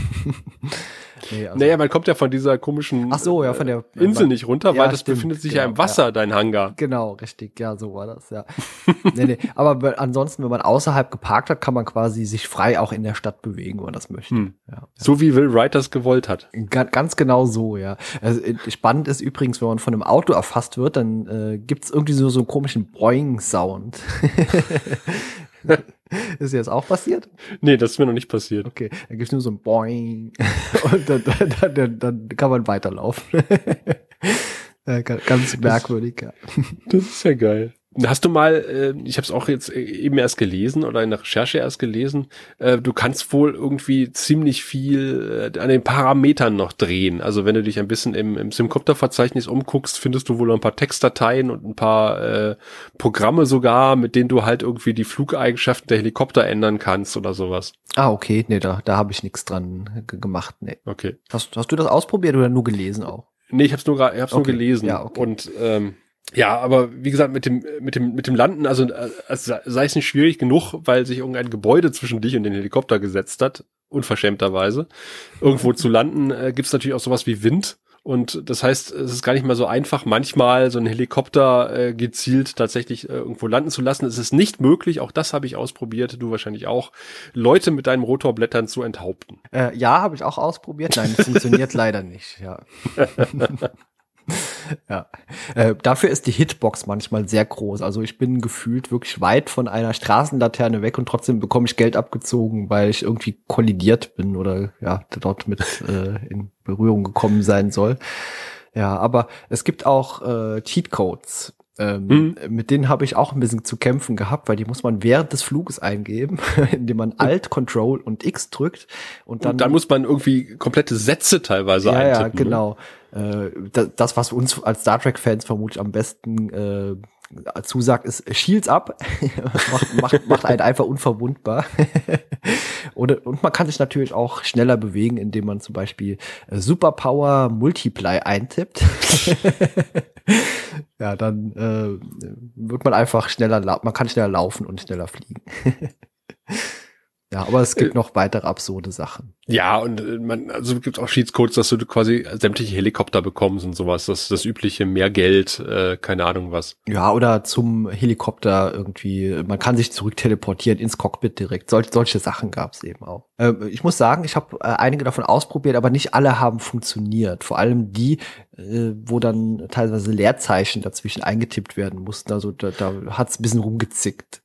Nee, 1.32 1.48
also 1.48 1.60
naja, 1.60 1.78
man 1.78 1.90
kommt 1.90 2.08
ja 2.08 2.16
von 2.16 2.30
dieser 2.32 2.58
komischen 2.58 3.12
Ach 3.12 3.20
so, 3.20 3.44
ja, 3.44 3.54
von 3.54 3.68
der 3.68 3.84
äh, 3.96 4.04
Insel 4.04 4.28
nicht 4.28 4.48
runter, 4.48 4.74
ja, 4.74 4.82
weil 4.82 4.90
das 4.90 5.02
stimmt, 5.02 5.18
befindet 5.18 5.42
sich 5.42 5.52
genau, 5.52 5.64
ja 5.64 5.70
im 5.70 5.78
Wasser, 5.78 6.06
ja. 6.06 6.12
dein 6.12 6.34
Hangar. 6.34 6.74
Genau, 6.76 7.14
richtig, 7.14 7.60
ja, 7.60 7.78
so 7.78 7.94
war 7.94 8.08
das, 8.08 8.30
ja. 8.30 8.46
nee, 9.16 9.26
nee, 9.26 9.38
aber 9.56 10.00
ansonsten, 10.00 10.44
wenn 10.44 10.50
man 10.50 10.62
außerhalb 10.62 11.12
geparkt 11.12 11.50
hat, 11.50 11.62
kann 11.62 11.74
man 11.74 11.86
quasi 11.86 12.26
sich 12.26 12.48
frei 12.48 12.80
auch 12.80 12.92
in 12.92 13.04
der 13.04 13.16
Stadt 13.16 13.42
bewegen, 13.42 13.80
wenn 13.80 13.86
man 13.86 13.94
das 13.94 14.10
möchte. 14.10 14.36
Hm. 14.36 14.54
Ja, 14.70 14.88
so 14.96 15.20
wie 15.22 15.36
Will 15.36 15.54
Wright 15.54 15.76
das 15.76 15.92
gewollt 15.92 16.30
hat. 16.30 16.50
Ganz 16.70 17.16
genau 17.16 17.46
so, 17.46 17.78
ja. 17.78 17.98
Also, 18.22 18.42
äh, 18.42 18.56
spannend 18.70 19.08
ist 19.08 19.22
übrigens, 19.22 19.62
wenn 19.62 19.68
man 19.68 19.80
von 19.80 19.94
einem 19.94 20.04
Auto 20.04 20.34
erfasst 20.34 20.78
wird, 20.78 20.98
dann 20.98 21.28
äh, 21.28 21.58
gibt 21.58 21.86
es 21.86 21.92
irgendwie 21.92 22.14
so, 22.14 22.30
so 22.30 22.40
einen 22.40 22.48
komischen 22.48 22.92
Boing-Sound. 22.92 24.00
Ist 26.40 26.54
dir 26.54 26.58
das 26.58 26.68
auch 26.68 26.88
passiert? 26.88 27.30
Nee, 27.62 27.78
das 27.78 27.92
ist 27.92 28.00
mir 28.00 28.06
noch 28.06 28.14
nicht 28.14 28.30
passiert. 28.30 28.66
Okay, 28.66 28.90
dann 29.10 29.18
gibt's 29.18 29.32
nur 29.32 29.42
so 29.42 29.52
ein 29.52 29.60
Boing 29.60 30.34
und 30.92 31.10
dann, 31.10 31.24
dann, 31.62 31.74
dann, 31.76 32.00
dann 32.00 32.30
kann 32.30 32.50
man 32.50 32.68
weiterlaufen. 32.68 33.44
Ganz 35.26 35.58
merkwürdig, 35.58 36.22
ja. 36.22 36.34
Das 36.86 37.02
ist 37.02 37.24
ja 37.24 37.34
geil. 37.34 37.74
Hast 38.04 38.26
du 38.26 38.30
mal, 38.30 38.56
äh, 38.56 38.94
ich 39.08 39.18
habe 39.18 39.24
es 39.24 39.32
auch 39.32 39.48
jetzt 39.48 39.70
eben 39.70 40.18
erst 40.18 40.38
gelesen 40.38 40.84
oder 40.84 41.02
in 41.02 41.12
der 41.12 41.22
Recherche 41.22 41.60
erst 41.60 41.80
gelesen, 41.80 42.28
äh, 42.60 42.78
du 42.78 42.92
kannst 42.92 43.32
wohl 43.32 43.56
irgendwie 43.56 44.12
ziemlich 44.12 44.66
viel 44.66 45.52
äh, 45.56 45.60
an 45.60 45.70
den 45.70 45.82
Parametern 45.82 46.56
noch 46.56 46.74
drehen. 46.74 47.22
Also 47.22 47.46
wenn 47.46 47.56
du 47.56 47.64
dich 47.64 47.80
ein 47.80 47.88
bisschen 47.88 48.14
im, 48.14 48.38
im 48.38 48.52
Simcopter-Verzeichnis 48.52 49.48
umguckst, 49.48 49.98
findest 49.98 50.28
du 50.28 50.40
wohl 50.40 50.52
ein 50.52 50.60
paar 50.60 50.76
Textdateien 50.76 51.50
und 51.50 51.64
ein 51.64 51.76
paar 51.76 52.22
äh, 52.22 52.56
Programme 52.98 53.46
sogar, 53.46 53.96
mit 53.96 54.16
denen 54.16 54.28
du 54.28 54.44
halt 54.44 54.62
irgendwie 54.62 54.94
die 54.94 55.06
Flugeigenschaften 55.06 55.88
der 55.88 56.00
Helikopter 56.00 56.46
ändern 56.46 56.80
kannst 56.80 57.16
oder 57.16 57.34
sowas. 57.34 57.74
Ah, 57.96 58.12
okay. 58.12 58.46
Nee, 58.50 58.60
da, 58.60 58.82
da 58.84 58.98
habe 58.98 59.14
ich 59.14 59.24
nichts 59.24 59.46
dran 59.46 60.04
gemacht. 60.08 60.56
Nee. 60.60 60.80
Okay. 60.86 61.16
Hast, 61.32 61.56
hast 61.56 61.72
du 61.72 61.78
das 61.78 61.88
ausprobiert 61.88 62.36
oder 62.36 62.50
nur 62.50 62.66
gelesen 62.66 63.06
auch? 63.06 63.28
Nee, 63.50 63.64
ich 63.64 63.72
habe 63.72 63.80
es 63.80 63.86
nur, 63.86 63.96
ich 64.14 64.22
hab's 64.22 64.34
okay. 64.34 64.40
nur 64.40 64.46
gelesen. 64.46 64.88
Ja, 64.88 65.04
okay. 65.04 65.22
Und 65.22 65.50
ähm, 65.60 65.96
ja, 66.34 66.58
aber 66.58 66.90
wie 66.92 67.12
gesagt, 67.12 67.34
mit 67.34 67.46
dem, 67.46 67.64
mit 67.80 67.96
dem, 67.96 68.16
mit 68.16 68.28
dem 68.28 68.36
Landen, 68.36 68.66
also, 68.66 68.88
also 69.28 69.54
sei 69.66 69.86
es 69.86 69.96
nicht 69.96 70.08
schwierig 70.08 70.38
genug, 70.38 70.74
weil 70.74 71.06
sich 71.06 71.20
irgendein 71.20 71.50
Gebäude 71.50 71.92
zwischen 71.92 72.22
dich 72.22 72.36
und 72.36 72.44
den 72.44 72.54
Helikopter 72.54 73.00
gesetzt 73.00 73.42
hat, 73.42 73.64
unverschämterweise. 73.90 74.88
Irgendwo 75.40 75.74
zu 75.74 75.88
landen, 75.88 76.32
äh, 76.32 76.52
gibt 76.54 76.68
es 76.68 76.74
natürlich 76.74 76.96
auch 76.96 77.00
sowas 77.00 77.28
wie 77.28 77.44
Wind. 77.44 77.78
Und 78.04 78.48
das 78.50 78.62
heißt, 78.62 78.92
es 78.92 79.14
ist 79.14 79.24
gar 79.24 79.34
nicht 79.34 79.46
mal 79.46 79.56
so 79.56 79.66
einfach, 79.66 80.06
manchmal 80.06 80.70
so 80.70 80.78
einen 80.78 80.86
Helikopter 80.86 81.76
äh, 81.76 81.94
gezielt 81.96 82.56
tatsächlich 82.56 83.10
äh, 83.10 83.14
irgendwo 83.14 83.48
landen 83.48 83.72
zu 83.72 83.82
lassen. 83.82 84.06
Es 84.06 84.20
ist 84.20 84.32
nicht 84.32 84.62
möglich, 84.62 85.00
auch 85.00 85.12
das 85.12 85.34
habe 85.34 85.48
ich 85.48 85.56
ausprobiert, 85.56 86.22
du 86.22 86.30
wahrscheinlich 86.30 86.68
auch, 86.68 86.92
Leute 87.34 87.72
mit 87.72 87.88
deinem 87.88 88.04
Rotorblättern 88.04 88.68
zu 88.68 88.84
enthaupten. 88.84 89.40
Äh, 89.52 89.76
ja, 89.76 90.02
habe 90.02 90.14
ich 90.14 90.24
auch 90.24 90.38
ausprobiert. 90.38 90.98
Nein, 90.98 91.16
das 91.18 91.26
funktioniert 91.26 91.74
leider 91.74 92.04
nicht, 92.04 92.40
ja. 92.40 92.62
ja. 94.90 95.08
Äh, 95.56 95.76
dafür 95.82 96.10
ist 96.10 96.28
die 96.28 96.32
Hitbox 96.32 96.86
manchmal 96.86 97.28
sehr 97.28 97.46
groß. 97.46 97.82
Also 97.82 98.02
ich 98.02 98.18
bin 98.18 98.42
gefühlt 98.42 98.92
wirklich 98.92 99.22
weit 99.22 99.50
von 99.50 99.68
einer 99.68 99.94
Straßenlaterne 99.94 100.82
weg 100.82 100.98
und 100.98 101.08
trotzdem 101.08 101.40
bekomme 101.40 101.68
ich 101.68 101.76
Geld 101.76 101.96
abgezogen, 101.96 102.70
weil 102.70 102.90
ich 102.90 103.04
irgendwie 103.04 103.38
kollidiert 103.48 104.16
bin 104.16 104.36
oder 104.36 104.74
ja, 104.82 105.04
dort 105.20 105.48
mit 105.48 105.62
äh, 105.88 106.26
in 106.28 106.52
Berührung 106.64 107.04
gekommen 107.04 107.44
sein 107.44 107.72
soll. 107.72 107.98
Ja, 108.74 108.98
aber 108.98 109.28
es 109.50 109.64
gibt 109.64 109.86
auch 109.86 110.22
äh, 110.22 110.62
Cheatcodes. 110.62 111.54
Ähm, 111.78 112.08
mhm. 112.08 112.36
Mit 112.50 112.70
denen 112.72 112.88
habe 112.88 113.04
ich 113.04 113.16
auch 113.16 113.34
ein 113.34 113.40
bisschen 113.40 113.66
zu 113.66 113.76
kämpfen 113.76 114.16
gehabt, 114.16 114.48
weil 114.48 114.56
die 114.56 114.66
muss 114.66 114.84
man 114.84 115.04
während 115.04 115.34
des 115.34 115.42
Fluges 115.42 115.80
eingeben, 115.80 116.40
indem 116.72 116.98
man 116.98 117.16
Alt, 117.18 117.50
Control 117.50 118.00
und 118.00 118.26
X 118.26 118.50
drückt 118.50 118.88
und 119.26 119.44
dann. 119.44 119.54
Und 119.54 119.62
dann 119.62 119.72
muss 119.72 119.90
man 119.90 120.04
irgendwie 120.04 120.56
komplette 120.56 120.96
Sätze 120.96 121.42
teilweise 121.42 121.90
ja, 121.90 121.94
eintippen. 121.96 122.16
Ja, 122.16 122.28
ne? 122.28 122.32
genau. 122.32 122.78
Äh, 123.12 123.90
das, 123.96 124.18
was 124.18 124.32
uns 124.32 124.62
als 124.64 124.82
Star 124.82 125.00
Trek-Fans 125.00 125.46
vermutlich 125.46 125.80
am 125.80 125.92
besten 125.92 126.50
äh, 126.50 126.96
zusagt, 127.64 128.06
ist 128.06 128.24
Shields 128.36 128.68
ab. 128.68 129.02
macht, 129.72 130.02
macht, 130.02 130.28
macht 130.28 130.46
einen 130.46 130.62
einfach 130.62 130.86
unverwundbar. 130.86 131.66
und, 132.94 133.26
und 133.26 133.44
man 133.44 133.52
kann 133.52 133.68
sich 133.68 133.80
natürlich 133.80 134.14
auch 134.14 134.44
schneller 134.44 134.78
bewegen, 134.78 135.18
indem 135.18 135.46
man 135.46 135.60
zum 135.60 135.74
Beispiel 135.74 136.18
äh, 136.48 136.58
Superpower 136.58 137.50
Multiply 137.50 138.20
eintippt. 138.20 138.80
ja, 141.00 141.16
dann 141.16 141.52
äh, 141.54 142.00
wird 142.56 142.84
man 142.84 142.94
einfach 142.94 143.30
schneller, 143.30 143.80
man 143.84 143.94
kann 143.94 144.10
schneller 144.10 144.30
laufen 144.30 144.66
und 144.66 144.82
schneller 144.82 145.08
fliegen. 145.08 145.42
Ja, 147.34 147.48
aber 147.48 147.62
es 147.62 147.76
gibt 147.76 147.96
äh, 147.96 147.98
noch 147.98 148.16
weitere 148.16 148.46
absurde 148.48 148.92
Sachen. 148.92 149.34
Ja, 149.48 149.78
und 149.78 150.00
äh, 150.00 150.20
man, 150.20 150.52
also 150.52 150.80
gibt 150.80 151.00
auch 151.00 151.08
Cheatscodes, 151.08 151.56
dass 151.56 151.70
du 151.70 151.78
quasi 151.86 152.26
sämtliche 152.40 152.76
Helikopter 152.76 153.22
bekommst 153.22 153.66
und 153.66 153.76
sowas. 153.76 154.06
Das 154.06 154.28
das 154.28 154.46
übliche 154.46 154.86
mehr 154.86 155.10
Geld, 155.10 155.60
äh, 155.60 155.98
keine 155.98 156.26
Ahnung 156.26 156.52
was. 156.52 156.78
Ja, 156.88 157.12
oder 157.12 157.44
zum 157.44 157.90
Helikopter 157.90 158.74
irgendwie, 158.74 159.44
man 159.46 159.60
kann 159.60 159.76
sich 159.76 159.92
zurück 159.92 160.16
teleportieren 160.16 160.80
ins 160.80 160.98
Cockpit 160.98 161.40
direkt. 161.40 161.70
Sol 161.70 161.84
solche 161.92 162.20
Sachen 162.20 162.52
gab's 162.52 162.84
eben 162.84 163.04
auch. 163.04 163.28
Äh, 163.38 163.54
ich 163.70 163.84
muss 163.84 163.98
sagen, 163.98 164.24
ich 164.24 164.36
habe 164.36 164.58
äh, 164.62 164.68
einige 164.68 165.04
davon 165.04 165.24
ausprobiert, 165.24 165.76
aber 165.76 165.90
nicht 165.90 166.14
alle 166.14 166.40
haben 166.40 166.60
funktioniert. 166.60 167.44
Vor 167.44 167.58
allem 167.58 167.92
die, 167.92 168.20
äh, 168.56 168.94
wo 169.04 169.20
dann 169.20 169.68
teilweise 169.70 170.12
Leerzeichen 170.12 170.84
dazwischen 170.84 171.24
eingetippt 171.24 171.76
werden 171.76 172.02
mussten. 172.02 172.32
Also 172.32 172.52
da, 172.52 172.72
da 172.72 172.94
hat's 173.10 173.40
ein 173.40 173.44
bisschen 173.44 173.62
rumgezickt. 173.62 174.42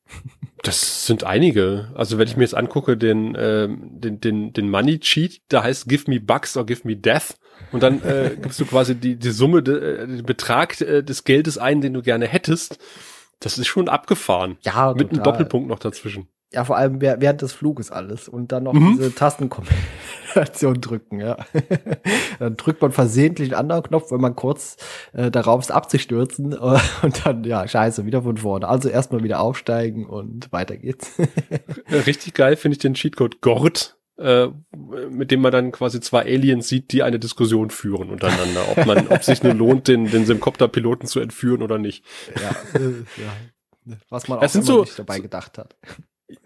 Das 0.63 1.07
sind 1.07 1.25
einige. 1.25 1.91
Also 1.95 2.19
wenn 2.19 2.29
ich 2.29 2.37
mir 2.37 2.43
jetzt 2.43 2.55
angucke, 2.55 2.97
den, 2.97 3.35
äh, 3.35 3.69
den, 3.69 4.21
den, 4.21 4.53
den 4.53 4.71
Money 4.71 4.99
Cheat, 5.01 5.41
da 5.49 5.63
heißt 5.63 5.89
Give 5.89 6.11
me 6.11 6.21
Bucks 6.21 6.57
or 6.57 6.67
Give 6.67 6.83
me 6.85 6.97
Death. 6.97 7.39
Und 7.73 7.83
dann 7.83 8.03
äh, 8.03 8.37
gibst 8.43 8.61
du 8.61 8.67
quasi 8.67 8.95
die, 8.95 9.17
die 9.17 9.31
Summe, 9.31 9.63
de, 9.63 10.03
äh, 10.03 10.07
den 10.07 10.25
Betrag 10.25 10.81
äh, 10.81 11.03
des 11.03 11.25
Geldes 11.25 11.59
ein, 11.59 11.81
den 11.81 11.95
du 11.95 12.03
gerne 12.03 12.27
hättest. 12.27 12.79
Das 13.39 13.57
ist 13.57 13.69
schon 13.69 13.89
abgefahren. 13.89 14.59
Ja, 14.63 14.93
Mit 14.95 15.11
einem 15.13 15.23
Doppelpunkt 15.23 15.69
noch 15.69 15.79
dazwischen. 15.79 16.29
Ja, 16.53 16.64
vor 16.64 16.76
allem 16.76 17.01
während 17.01 17.42
des 17.42 17.53
Fluges 17.53 17.92
alles. 17.92 18.28
Und 18.28 18.51
dann 18.51 18.64
noch 18.64 18.72
mhm. 18.72 18.96
diese 18.96 19.14
Tastenkombination 19.14 20.74
drücken, 20.80 21.20
ja. 21.20 21.36
dann 22.40 22.57
drückt 22.57 22.82
man 22.82 22.90
versehentlich 22.90 23.51
einen 23.51 23.61
anderen 23.61 23.84
Knopf, 23.84 24.11
wenn 24.11 24.20
man 24.20 24.34
kurz 24.34 24.76
äh, 25.12 25.30
darauf 25.30 25.61
ist, 25.61 25.70
abzustürzen. 25.70 26.55
Und 27.03 27.24
dann, 27.24 27.44
ja, 27.44 27.68
scheiße, 27.68 28.05
wieder 28.05 28.22
von 28.22 28.36
vorne. 28.36 28.66
Also 28.66 28.88
erstmal 28.88 29.22
wieder 29.22 29.40
aufsteigen 29.40 30.07
und 30.07 30.53
weiter 30.53 30.76
geht's. 30.76 31.12
Richtig 31.90 32.34
geil 32.34 32.57
finde 32.57 32.74
ich 32.74 32.78
den 32.80 32.94
Cheatcode 32.94 33.40
Gord. 33.40 33.96
Äh, 34.18 34.48
mit 35.09 35.30
dem 35.30 35.40
man 35.40 35.51
dann 35.51 35.72
quasi 35.72 36.01
zwei 36.01 36.22
Aliens 36.24 36.68
sieht, 36.68 36.92
die 36.92 37.03
eine 37.03 37.18
Diskussion 37.18 37.70
führen 37.70 38.11
untereinander, 38.11 38.61
ob 38.70 38.84
man, 38.84 39.09
ob 39.09 39.24
sich 39.24 39.42
nur 39.42 39.55
lohnt, 39.55 39.88
den, 39.88 40.11
den 40.11 40.26
Simcopter-Piloten 40.26 41.07
zu 41.07 41.20
entführen 41.20 41.62
oder 41.62 41.78
nicht. 41.78 42.05
Ja, 42.36 42.78
äh, 42.78 43.05
ja. 43.16 43.96
Was 44.11 44.28
man 44.28 44.38
auch 44.38 44.55
immer 44.55 44.62
so, 44.62 44.80
nicht 44.82 44.98
dabei 44.98 45.20
gedacht 45.20 45.57
hat 45.57 45.74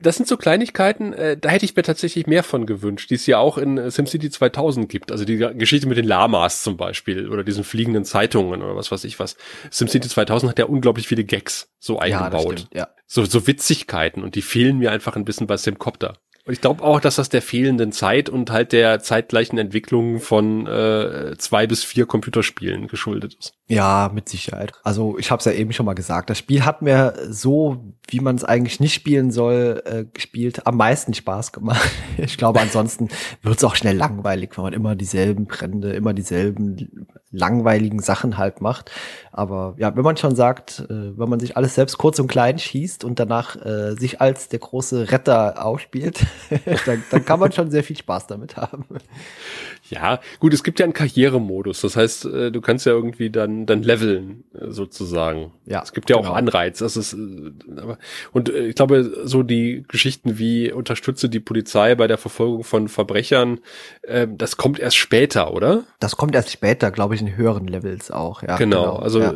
das 0.01 0.16
sind 0.16 0.28
so 0.28 0.37
Kleinigkeiten, 0.37 1.12
äh, 1.12 1.37
da 1.37 1.49
hätte 1.49 1.64
ich 1.64 1.76
mir 1.76 1.82
tatsächlich 1.82 2.26
mehr 2.26 2.43
von 2.43 2.66
gewünscht, 2.66 3.11
die 3.11 3.14
es 3.14 3.26
ja 3.26 3.39
auch 3.39 3.59
in 3.59 3.78
äh, 3.78 3.91
SimCity 3.91 4.30
2000 4.30 4.89
gibt. 4.89 5.12
Also 5.12 5.24
die 5.24 5.37
Geschichte 5.37 5.87
mit 5.87 5.99
den 5.99 6.07
Lamas 6.07 6.62
zum 6.62 6.76
Beispiel 6.76 7.28
oder 7.28 7.45
diesen 7.45 7.64
fliegenden 7.64 8.05
Zeitungen 8.05 8.62
oder 8.62 8.76
was 8.76 8.91
weiß 8.91 9.05
ich 9.05 9.18
was. 9.18 9.37
SimCity 9.70 10.09
2000 10.09 10.51
hat 10.51 10.59
ja 10.59 10.66
unglaublich 10.66 11.09
viele 11.09 11.24
Gags 11.24 11.72
so 11.78 11.99
eingebaut. 11.99 12.32
Ja, 12.32 12.59
stimmt, 12.59 12.74
ja. 12.74 12.89
So, 13.07 13.24
so 13.24 13.47
Witzigkeiten 13.47 14.22
und 14.22 14.35
die 14.35 14.43
fehlen 14.43 14.78
mir 14.78 14.91
einfach 14.91 15.16
ein 15.16 15.24
bisschen 15.24 15.47
bei 15.47 15.57
Simcopter. 15.57 16.18
Und 16.47 16.53
ich 16.53 16.61
glaube 16.61 16.84
auch, 16.84 17.01
dass 17.01 17.16
das 17.16 17.30
der 17.30 17.40
fehlenden 17.40 17.90
Zeit 17.90 18.28
und 18.28 18.51
halt 18.51 18.72
der 18.72 19.01
zeitgleichen 19.01 19.57
Entwicklung 19.57 20.20
von 20.20 20.66
äh, 20.66 21.36
zwei 21.38 21.66
bis 21.66 21.82
vier 21.82 22.05
Computerspielen 22.05 22.86
geschuldet 22.86 23.34
ist. 23.38 23.55
Ja, 23.66 24.11
mit 24.12 24.28
Sicherheit. 24.28 24.72
Also 24.82 25.16
ich 25.18 25.30
habe 25.30 25.38
es 25.38 25.47
ja 25.47 25.53
eben 25.53 25.72
schon 25.72 25.86
mal 25.86 25.95
gesagt, 25.95 26.28
das 26.28 26.36
Spiel 26.36 26.66
hat 26.66 26.82
mir 26.82 27.14
so, 27.30 27.95
wie 28.09 28.20
man 28.20 28.36
es 28.36 28.45
eigentlich 28.45 28.78
nicht 28.78 28.92
spielen 28.92 29.30
soll, 29.30 29.82
äh, 29.86 30.05
gespielt, 30.05 30.66
am 30.66 30.76
meisten 30.76 31.14
Spaß 31.14 31.53
gemacht. 31.53 31.80
Ich 32.16 32.36
glaube, 32.36 32.61
ansonsten 32.61 33.09
wird 33.42 33.57
es 33.57 33.64
auch 33.64 33.74
schnell 33.74 33.97
langweilig, 33.97 34.57
wenn 34.57 34.64
man 34.64 34.72
immer 34.72 34.95
dieselben 34.95 35.47
Brände, 35.47 35.92
immer 35.92 36.14
dieselben 36.14 37.07
langweiligen 37.32 38.01
Sachen 38.01 38.38
halt 38.38 38.61
macht. 38.61 38.90
Aber 39.32 39.74
ja, 39.78 39.95
wenn 39.97 40.05
man 40.05 40.16
schon 40.16 40.36
sagt, 40.36 40.86
äh, 40.88 41.18
wenn 41.18 41.28
man 41.28 41.40
sich 41.40 41.57
alles 41.57 41.74
selbst 41.74 41.99
kurz 41.99 42.18
und 42.20 42.28
klein 42.28 42.59
schießt 42.59 43.05
und 43.05 43.18
danach 43.18 43.57
äh, 43.57 43.95
sich 43.97 44.20
als 44.20 44.49
der 44.49 44.61
große 44.61 45.11
Retter 45.11 45.64
aufspielt, 45.64 46.24
dann, 46.87 47.03
dann 47.11 47.24
kann 47.24 47.41
man 47.41 47.53
schon 47.53 47.70
sehr 47.70 47.85
viel 47.85 47.97
Spaß 47.97 48.26
damit 48.26 48.57
haben. 48.57 48.85
Ja, 49.91 50.20
gut, 50.41 50.55
es 50.55 50.62
gibt 50.62 50.80
ja 50.80 50.85
einen 50.85 50.93
Karrieremodus. 50.93 51.82
Das 51.82 51.97
heißt, 51.97 52.24
äh, 52.26 52.51
du 52.51 52.61
kannst 52.61 52.87
ja 52.87 52.93
irgendwie 52.93 53.30
dann, 53.30 53.66
dann 53.66 53.82
leveln, 53.82 54.45
äh, 54.55 54.70
sozusagen. 54.70 55.53
Ja. 55.66 55.82
Es 55.82 55.93
gibt 55.93 56.09
ja 56.11 56.16
genau. 56.16 56.30
auch 56.30 56.35
Anreiz. 56.35 56.78
Das 56.78 56.97
ist, 56.97 57.12
äh, 57.12 57.53
aber, 57.76 57.99
und 58.32 58.49
ich 58.49 58.74
glaube, 58.74 59.12
so 59.24 59.43
die 59.43 59.85
Geschichten 59.89 60.39
wie 60.39 60.72
unterstütze 60.72 61.28
die 61.28 61.41
Polizei 61.41 61.95
bei 61.95 62.07
der 62.07 62.18
Verfolgung 62.18 62.64
von 62.64 62.89
Verbrechern, 62.89 63.61
das 64.37 64.57
kommt 64.57 64.78
erst 64.78 64.97
später, 64.97 65.53
oder? 65.53 65.85
Das 66.01 66.16
kommt 66.16 66.35
erst 66.35 66.51
später, 66.51 66.91
glaube 66.91 67.14
ich, 67.14 67.20
in 67.20 67.37
höheren 67.37 67.66
Levels 67.66 68.11
auch, 68.11 68.43
ja. 68.43 68.57
Genau. 68.57 68.82
genau. 68.82 68.97
Also, 68.97 69.20
ja. 69.20 69.35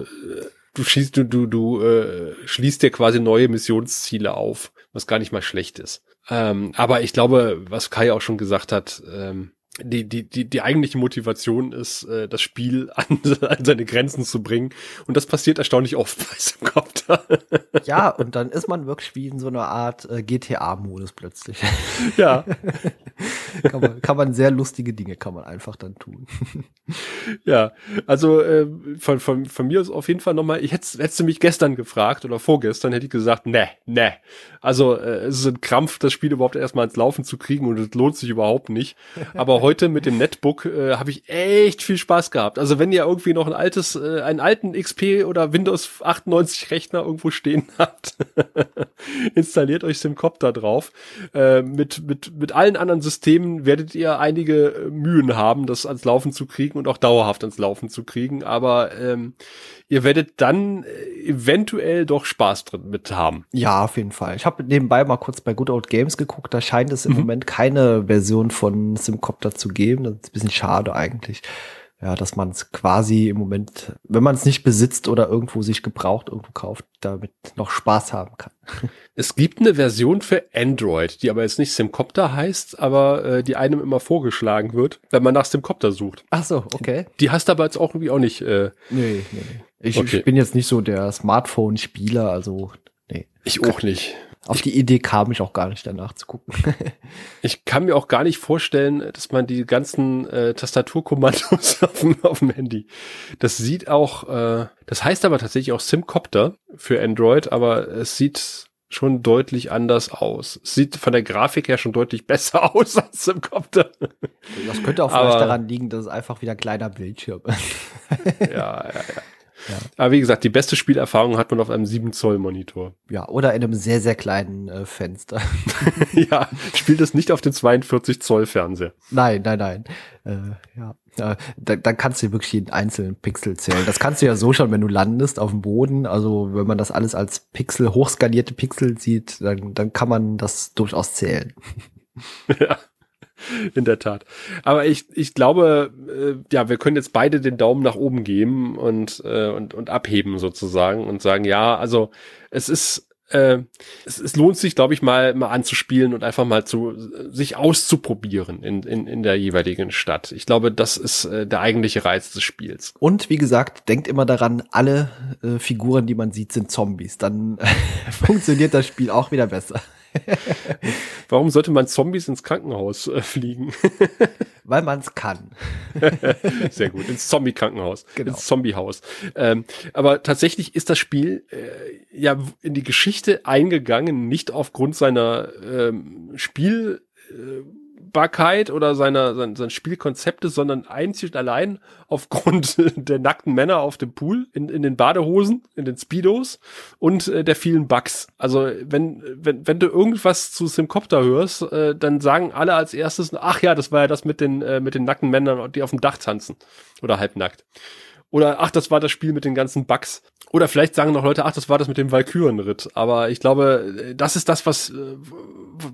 du 0.75 0.85
schießt, 0.85 1.17
du, 1.17 1.25
du, 1.25 1.47
du 1.47 1.83
äh, 1.83 2.35
schließt 2.45 2.83
dir 2.83 2.91
quasi 2.91 3.21
neue 3.21 3.49
Missionsziele 3.49 4.35
auf, 4.35 4.73
was 4.93 5.07
gar 5.07 5.19
nicht 5.19 5.33
mal 5.33 5.43
schlecht 5.43 5.79
ist. 5.79 6.03
Ähm, 6.29 6.73
aber 6.77 7.03
ich 7.03 7.13
glaube, 7.13 7.65
was 7.69 7.91
Kai 7.91 8.13
auch 8.13 8.21
schon 8.21 8.39
gesagt 8.39 8.73
hat, 8.73 9.03
ähm, 9.11 9.53
die, 9.83 10.09
die, 10.09 10.25
die, 10.25 10.49
die 10.49 10.63
eigentliche 10.63 10.99
Motivation 10.99 11.73
ist, 11.73 12.05
äh, 12.05 12.29
das 12.29 12.41
Spiel 12.41 12.91
an, 12.95 13.21
an 13.41 13.65
seine 13.65 13.85
Grenzen 13.85 14.25
zu 14.25 14.43
bringen. 14.43 14.71
Und 15.07 15.17
das 15.17 15.27
passiert 15.27 15.59
erstaunlich 15.59 15.97
oft 15.97 16.19
bei 16.31 16.37
Simcopter. 16.37 17.25
Ja, 17.85 18.11
und 18.11 18.35
dann 18.35 18.51
ist 18.51 18.69
man 18.69 18.87
wirklich 18.87 19.15
wie 19.15 19.29
in 19.29 19.39
so 19.39 19.49
einer 19.49 19.67
Art 19.67 20.09
äh, 20.11 20.23
GTA-Modus 20.23 21.13
plötzlich. 21.13 21.59
Ja. 22.17 22.45
kann, 23.63 23.81
man, 23.81 24.03
kann 24.03 24.17
man 24.17 24.35
sehr 24.35 24.51
lustige 24.51 24.93
Dinge 24.93 25.17
kann 25.17 25.35
man 25.35 25.45
einfach 25.45 25.77
dann 25.77 25.95
tun. 25.97 26.27
Ja, 27.45 27.73
also 28.07 28.41
äh, 28.41 28.67
von, 28.99 29.21
von, 29.21 29.47
von 29.47 29.67
mir 29.67 29.81
ist 29.81 29.91
auf 29.91 30.09
jeden 30.09 30.21
Fall 30.21 30.35
nochmal, 30.35 30.65
ich 30.65 30.73
hätte 30.73 30.99
hättest 30.99 31.21
du 31.21 31.25
mich 31.25 31.41
gestern 31.41 31.77
gefragt 31.77 32.25
oder 32.25 32.39
vorgestern, 32.39 32.93
hätte 32.93 33.07
ich 33.07 33.11
gesagt, 33.11 33.47
ne, 33.47 33.69
ne. 33.87 34.15
Also 34.61 34.97
äh, 34.97 35.27
es 35.27 35.41
ist 35.41 35.47
ein 35.47 35.61
Krampf, 35.61 35.99
das 35.99 36.13
Spiel 36.13 36.33
überhaupt 36.33 36.57
erstmal 36.57 36.87
ins 36.87 36.97
Laufen 36.97 37.25
zu 37.25 37.37
kriegen 37.39 37.67
und 37.67 37.79
es 37.79 37.95
lohnt 37.95 38.17
sich 38.17 38.31
überhaupt 38.31 38.69
nicht. 38.71 38.97
Aber 39.35 39.61
heute 39.69 39.91
mit 39.91 40.07
dem 40.07 40.17
Netbook 40.17 40.65
äh, 40.65 40.95
habe 40.95 41.11
ich 41.11 41.29
echt 41.29 41.83
viel 41.83 41.99
Spaß 41.99 42.31
gehabt. 42.31 42.59
Also 42.59 42.79
wenn 42.79 42.91
ihr 42.91 43.03
irgendwie 43.03 43.35
noch 43.35 43.47
ein 43.47 43.53
altes, 43.53 43.97
äh, 43.97 44.23
einen 44.23 44.41
alten 44.41 44.73
XP 44.73 45.27
oder 45.27 45.53
Windows 45.53 46.01
98 46.01 46.71
Rechner 46.71 47.01
irgendwo 47.01 47.31
stehen 47.31 47.65
habt, 47.79 48.17
installiert 49.35 49.85
euch 49.85 49.99
Simcopter 49.99 50.55
drauf. 50.55 50.91
Äh, 51.35 51.61
mit, 51.61 52.03
mit, 52.07 52.33
mit 52.35 52.53
allen 52.53 52.79
anderen 52.79 53.03
Systemen 53.03 53.67
werdet 53.67 53.95
ihr 53.95 54.19
einige 54.19 54.89
Mühen 54.91 55.37
haben, 55.37 55.67
das 55.67 55.85
ans 55.85 56.07
Laufen 56.07 56.33
zu 56.33 56.47
kriegen 56.47 56.79
und 56.79 56.89
auch 56.89 56.97
dauerhaft 56.97 57.45
ans 57.45 57.59
Laufen 57.59 57.91
zu 57.91 58.05
kriegen. 58.05 58.43
Aber 58.45 58.99
ähm, 58.99 59.35
ihr 59.91 60.03
werdet 60.03 60.41
dann 60.41 60.85
äh, 60.85 61.29
eventuell 61.29 62.07
doch 62.07 62.25
Spaß 62.25 62.65
drin 62.65 62.89
mit 62.89 63.11
haben. 63.11 63.45
Ja, 63.53 63.85
auf 63.85 63.99
jeden 63.99 64.13
Fall. 64.13 64.37
Ich 64.37 64.47
habe 64.47 64.65
nebenbei 64.65 65.05
mal 65.05 65.19
kurz 65.19 65.43
bei 65.43 65.53
Good 65.53 65.69
Old 65.69 65.89
Games 65.89 66.17
geguckt. 66.17 66.55
Da 66.55 66.63
scheint 66.63 66.91
es 66.91 67.05
im 67.05 67.13
mhm. 67.13 67.19
Moment 67.19 67.47
keine 67.47 68.05
Version 68.07 68.51
von 68.51 68.97
Simcopter 68.97 69.55
zu 69.59 69.69
geben. 69.69 70.05
Das 70.05 70.15
ist 70.15 70.29
ein 70.29 70.33
bisschen 70.33 70.51
schade 70.51 70.95
eigentlich. 70.95 71.43
Ja, 72.01 72.15
dass 72.15 72.37
man 72.37 72.51
es 72.51 72.71
quasi 72.71 73.29
im 73.29 73.39
Moment, 73.39 73.93
wenn 74.05 74.23
man 74.23 74.37
es 74.37 74.45
nicht 74.45 74.63
besitzt 74.63 75.09
oder 75.09 75.29
irgendwo 75.29 75.63
sich 75.63 75.83
gebraucht 75.83 76.29
irgendwo 76.29 76.53
kauft, 76.53 76.85
damit 77.01 77.33
noch 77.57 77.71
Spaß 77.71 78.13
haben 78.13 78.37
kann. 78.37 78.53
Es 79.17 79.35
gibt 79.35 79.59
eine 79.59 79.75
Version 79.75 80.21
für 80.21 80.45
Android, 80.55 81.25
die 81.25 81.31
aber 81.31 81.43
jetzt 81.43 81.59
nicht 81.59 81.73
Simcopter 81.73 82.37
heißt, 82.37 82.79
aber 82.79 83.25
äh, 83.25 83.43
die 83.43 83.57
einem 83.57 83.81
immer 83.81 83.99
vorgeschlagen 83.99 84.75
wird, 84.75 85.01
wenn 85.11 85.25
man 85.25 85.35
nach 85.35 85.45
Simcopter 85.45 85.91
sucht. 85.91 86.25
Ach 86.31 86.45
so, 86.45 86.59
okay. 86.73 87.07
Die 87.19 87.31
hast 87.31 87.49
du 87.49 87.53
aber 87.53 87.65
jetzt 87.65 87.79
auch 87.79 87.97
irgendwie 87.97 88.11
auch 88.11 88.21
nicht. 88.21 88.43
Äh, 88.43 88.71
nee, 88.91 89.25
nee, 89.33 89.43
nee. 89.51 89.65
Ich, 89.81 89.99
okay. 89.99 90.19
ich 90.19 90.25
bin 90.25 90.37
jetzt 90.37 90.55
nicht 90.55 90.69
so 90.69 90.81
der 90.81 91.11
Smartphone-Spieler, 91.11 92.31
also 92.31 92.71
nee. 93.11 93.27
Ich 93.43 93.65
auch 93.67 93.83
nicht. 93.83 94.15
Auf 94.47 94.63
die 94.63 94.79
Idee 94.79 94.99
kam 94.99 95.31
ich 95.31 95.41
auch 95.41 95.53
gar 95.53 95.69
nicht 95.69 95.87
danach 95.87 96.13
zu 96.13 96.27
gucken. 96.27 96.55
ich 97.43 97.65
kann 97.65 97.85
mir 97.85 97.97
auch 97.97 98.09
gar 98.09 98.25
nicht 98.25 98.39
vorstellen, 98.39 99.11
dass 99.13 99.31
man 99.31 99.47
die 99.47 99.67
ganzen 99.67 100.29
äh, 100.29 100.55
Tastaturkommandos 100.55 101.83
auf 101.83 102.01
dem, 102.01 102.25
auf 102.25 102.39
dem 102.39 102.51
Handy. 102.51 102.87
Das 103.41 103.57
sieht 103.57 103.89
auch, 103.89 104.29
äh, 104.29 104.67
das 104.87 105.05
heißt 105.05 105.25
aber 105.25 105.39
tatsächlich 105.39 105.73
auch 105.73 105.81
Simcopter 105.81 106.55
für 106.77 107.03
Android, 107.03 107.53
aber 107.53 107.89
es 107.89 108.17
sieht 108.17 108.69
schon 108.91 109.23
deutlich 109.23 109.71
anders 109.71 110.11
aus. 110.11 110.59
Es 110.63 110.75
sieht 110.75 110.97
von 110.97 111.13
der 111.13 111.23
Grafik 111.23 111.69
her 111.69 111.77
schon 111.77 111.93
deutlich 111.93 112.27
besser 112.27 112.75
aus 112.75 112.97
als 112.97 113.25
Simcopter. 113.25 113.91
Das 114.67 114.83
könnte 114.83 115.05
auch 115.05 115.11
vielleicht 115.11 115.37
aber, 115.37 115.41
daran 115.41 115.69
liegen, 115.69 115.91
dass 115.91 116.01
es 116.01 116.09
einfach 116.09 116.41
wieder 116.41 116.53
ein 116.53 116.59
kleiner 116.59 116.89
Bildschirm 116.89 117.43
ist. 117.45 118.41
ja, 118.41 118.49
ja, 118.49 118.93
ja. 118.93 119.23
Ja. 119.69 119.77
Aber 119.97 120.13
wie 120.13 120.21
gesagt, 120.21 120.45
die 120.45 120.49
beste 120.49 120.77
Spielerfahrung 120.77 121.37
hat 121.37 121.51
man 121.51 121.61
auf 121.61 121.71
einem 121.71 121.87
7 121.87 122.13
Zoll 122.13 122.39
Monitor. 122.39 122.95
Ja, 123.11 123.29
oder 123.29 123.55
in 123.55 123.65
einem 123.65 123.75
sehr, 123.75 124.01
sehr 124.01 124.15
kleinen 124.15 124.69
äh, 124.69 124.87
Fenster. 124.87 125.41
ja, 126.13 126.49
spielt 126.75 127.01
es 127.01 127.15
nicht 127.15 127.33
auf 127.33 127.41
den 127.41 127.53
42 127.53 128.23
Zoll 128.23 128.47
Fernseher. 128.47 128.93
Nein, 129.11 129.43
nein, 129.45 129.59
nein. 129.59 129.85
Äh, 130.25 130.79
ja. 130.79 130.95
Ja, 131.19 131.37
da, 131.57 131.75
dann 131.75 131.97
kannst 131.97 132.23
du 132.23 132.31
wirklich 132.31 132.53
jeden 132.53 132.71
einzelnen 132.71 133.17
Pixel 133.17 133.57
zählen. 133.57 133.85
Das 133.87 133.99
kannst 133.99 134.23
du 134.23 134.27
ja 134.27 134.37
so 134.37 134.53
schon, 134.53 134.71
wenn 134.71 134.81
du 134.81 134.87
landest 134.87 135.41
auf 135.41 135.51
dem 135.51 135.63
Boden. 135.63 136.07
Also 136.07 136.55
wenn 136.55 136.67
man 136.67 136.79
das 136.79 136.93
alles 136.93 137.17
als 137.17 137.41
Pixel, 137.41 137.93
hochskalierte 137.93 138.55
Pixel 138.55 138.99
sieht, 138.99 139.41
dann, 139.41 139.75
dann 139.75 139.93
kann 139.93 140.09
man 140.09 140.39
das 140.39 140.75
durchaus 140.75 141.15
zählen. 141.15 141.53
Ja. 142.59 142.79
In 143.75 143.85
der 143.85 143.99
Tat. 143.99 144.25
Aber 144.63 144.87
ich, 144.87 145.07
ich 145.15 145.35
glaube, 145.35 145.93
äh, 146.09 146.55
ja, 146.55 146.69
wir 146.69 146.77
können 146.77 146.97
jetzt 146.97 147.13
beide 147.13 147.41
den 147.41 147.57
Daumen 147.57 147.83
nach 147.83 147.97
oben 147.97 148.25
geben 148.25 148.77
und, 148.77 149.23
äh, 149.25 149.49
und, 149.49 149.75
und 149.75 149.91
abheben 149.91 150.39
sozusagen 150.39 151.07
und 151.07 151.23
sagen, 151.23 151.45
ja, 151.45 151.77
also 151.77 152.11
es 152.51 152.69
ist, 152.69 153.09
äh, 153.31 153.59
es, 154.07 154.19
es 154.19 154.37
lohnt 154.37 154.57
sich, 154.57 154.75
glaube 154.75 154.95
ich, 154.95 155.03
mal, 155.03 155.35
mal 155.35 155.49
anzuspielen 155.49 156.15
und 156.15 156.25
einfach 156.25 156.45
mal 156.45 156.65
zu 156.65 156.95
sich 157.31 157.57
auszuprobieren 157.57 158.63
in, 158.63 158.83
in, 158.83 159.07
in 159.07 159.23
der 159.23 159.39
jeweiligen 159.39 159.91
Stadt. 159.91 160.33
Ich 160.33 160.47
glaube, 160.47 160.73
das 160.73 160.97
ist 160.97 161.27
äh, 161.27 161.47
der 161.47 161.61
eigentliche 161.61 162.05
Reiz 162.05 162.33
des 162.33 162.43
Spiels. 162.43 162.95
Und 162.99 163.29
wie 163.29 163.37
gesagt, 163.37 163.89
denkt 163.89 164.09
immer 164.09 164.25
daran, 164.25 164.63
alle 164.71 165.11
äh, 165.43 165.59
Figuren, 165.59 166.07
die 166.07 166.15
man 166.15 166.33
sieht, 166.33 166.53
sind 166.53 166.71
Zombies. 166.71 167.19
Dann 167.19 167.59
funktioniert 168.11 168.75
das 168.75 168.87
Spiel 168.87 169.11
auch 169.11 169.31
wieder 169.31 169.47
besser. 169.47 169.81
Warum 171.29 171.51
sollte 171.51 171.71
man 171.71 171.87
Zombies 171.87 172.29
ins 172.29 172.43
Krankenhaus 172.43 173.07
äh, 173.07 173.21
fliegen? 173.23 173.73
Weil 174.65 174.83
man 174.83 175.01
es 175.01 175.15
kann. 175.15 175.51
Sehr 176.71 176.91
gut, 176.91 177.09
ins 177.09 177.29
Zombie-Krankenhaus, 177.29 178.05
genau. 178.15 178.33
ins 178.33 178.47
Zombie-Haus. 178.47 179.01
Ähm, 179.35 179.65
aber 179.95 180.23
tatsächlich 180.23 180.75
ist 180.75 180.91
das 180.91 180.99
Spiel 180.99 181.47
äh, 181.51 182.19
ja 182.19 182.39
in 182.61 182.75
die 182.75 182.83
Geschichte 182.83 183.47
eingegangen, 183.47 184.29
nicht 184.29 184.51
aufgrund 184.51 184.95
seiner 184.95 185.49
ähm, 185.63 186.33
Spiel 186.37 187.03
äh, 187.31 187.63
Spielbarkeit 188.09 188.71
oder 188.71 188.95
seiner, 188.95 189.35
sein, 189.35 189.55
sein 189.55 189.71
Spielkonzepte, 189.71 190.49
sondern 190.49 190.87
einzig 190.87 191.31
und 191.31 191.37
allein 191.37 191.79
aufgrund 192.09 192.77
der 192.97 193.19
nackten 193.19 193.55
Männer 193.55 193.79
auf 193.79 193.99
dem 193.99 194.13
Pool, 194.13 194.47
in, 194.53 194.69
in 194.69 194.83
den 194.83 194.97
Badehosen, 194.97 195.63
in 195.77 195.85
den 195.85 195.97
Speedos 195.97 196.59
und 196.99 197.29
äh, 197.29 197.45
der 197.45 197.57
vielen 197.57 197.87
Bugs. 197.87 198.29
Also 198.39 198.71
wenn, 198.83 199.23
wenn, 199.37 199.67
wenn 199.67 199.79
du 199.79 199.87
irgendwas 199.87 200.53
zu 200.53 200.67
Simcopter 200.67 201.23
hörst, 201.23 201.63
äh, 201.71 201.95
dann 201.95 202.21
sagen 202.21 202.53
alle 202.53 202.75
als 202.75 202.95
erstes, 202.95 203.35
ach 203.35 203.63
ja, 203.63 203.75
das 203.75 203.93
war 203.93 204.03
ja 204.03 204.07
das 204.07 204.25
mit 204.25 204.41
den, 204.41 204.63
äh, 204.63 204.81
mit 204.81 204.95
den 204.95 205.05
nackten 205.05 205.31
Männern, 205.31 205.71
die 205.73 205.83
auf 205.83 205.91
dem 205.91 206.01
Dach 206.01 206.19
tanzen. 206.19 206.57
Oder 207.03 207.19
halbnackt. 207.19 207.65
Oder 208.31 208.61
ach, 208.61 208.71
das 208.71 208.91
war 208.91 209.01
das 209.01 209.11
Spiel 209.11 209.33
mit 209.33 209.45
den 209.45 209.55
ganzen 209.55 209.87
Bugs. 209.87 210.23
Oder 210.51 210.69
vielleicht 210.69 210.95
sagen 210.95 211.13
noch 211.13 211.25
Leute, 211.25 211.45
ach, 211.45 211.53
das 211.53 211.69
war 211.69 211.79
das 211.79 211.89
mit 211.89 211.99
dem 211.99 212.11
Valkyrenritt. 212.11 212.89
Aber 212.95 213.29
ich 213.29 213.41
glaube, 213.41 214.15
das 214.17 214.35
ist 214.35 214.49
das, 214.49 214.65
was, 214.65 214.91
äh, 214.91 215.17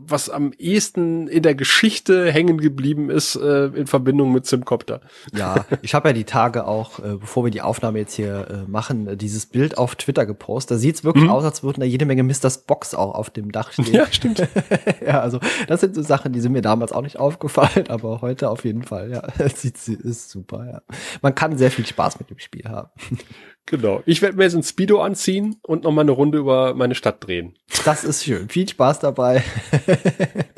was 0.06 0.30
am 0.30 0.52
ehesten 0.58 1.26
in 1.26 1.42
der 1.42 1.54
Geschichte 1.54 2.30
hängen 2.30 2.58
geblieben 2.58 3.10
ist 3.10 3.34
äh, 3.34 3.66
in 3.66 3.86
Verbindung 3.86 4.32
mit 4.32 4.46
Simcopter. 4.46 5.00
Ja, 5.36 5.64
ich 5.82 5.94
habe 5.94 6.08
ja 6.08 6.12
die 6.12 6.24
Tage 6.24 6.66
auch, 6.66 7.00
äh, 7.00 7.16
bevor 7.16 7.44
wir 7.44 7.50
die 7.50 7.62
Aufnahme 7.62 7.98
jetzt 7.98 8.14
hier 8.14 8.46
äh, 8.48 8.70
machen, 8.70 9.08
äh, 9.08 9.16
dieses 9.16 9.46
Bild 9.46 9.76
auf 9.76 9.96
Twitter 9.96 10.24
gepostet. 10.24 10.76
Da 10.76 10.78
sieht's 10.78 11.02
wirklich 11.02 11.24
mhm. 11.24 11.30
aus, 11.30 11.44
als 11.44 11.62
würden 11.64 11.80
da 11.80 11.86
jede 11.86 12.06
Menge 12.06 12.22
Misters 12.22 12.58
Box 12.58 12.94
auch 12.94 13.14
auf 13.14 13.30
dem 13.30 13.50
Dach 13.50 13.72
stehen. 13.72 13.92
Ja, 13.92 14.06
stimmt. 14.10 14.46
ja, 15.04 15.20
also 15.20 15.40
das 15.66 15.80
sind 15.80 15.96
so 15.96 16.02
Sachen, 16.02 16.32
die 16.32 16.40
sind 16.40 16.52
mir 16.52 16.62
damals 16.62 16.92
auch 16.92 17.02
nicht 17.02 17.18
aufgefallen, 17.18 17.86
aber 17.88 18.20
heute 18.20 18.50
auf 18.50 18.64
jeden 18.64 18.84
Fall. 18.84 19.10
Ja, 19.10 19.22
es 19.38 19.64
ist 19.64 20.30
super. 20.30 20.66
Ja, 20.70 20.82
man 21.22 21.34
kann 21.34 21.58
sehr 21.58 21.72
viel 21.72 21.86
Spaß 21.86 22.20
mit 22.20 22.23
dem 22.26 22.38
Spiel 22.38 22.64
haben. 22.64 22.90
Genau. 23.66 24.02
Ich 24.04 24.20
werde 24.20 24.36
mir 24.36 24.44
jetzt 24.44 24.54
ein 24.54 24.62
Speedo 24.62 25.00
anziehen 25.00 25.56
und 25.62 25.84
noch 25.84 25.92
mal 25.92 26.02
eine 26.02 26.10
Runde 26.10 26.36
über 26.36 26.74
meine 26.74 26.94
Stadt 26.94 27.26
drehen. 27.26 27.54
Das 27.84 28.04
ist 28.04 28.24
schön. 28.24 28.48
Viel 28.48 28.68
Spaß 28.68 28.98
dabei. 28.98 29.42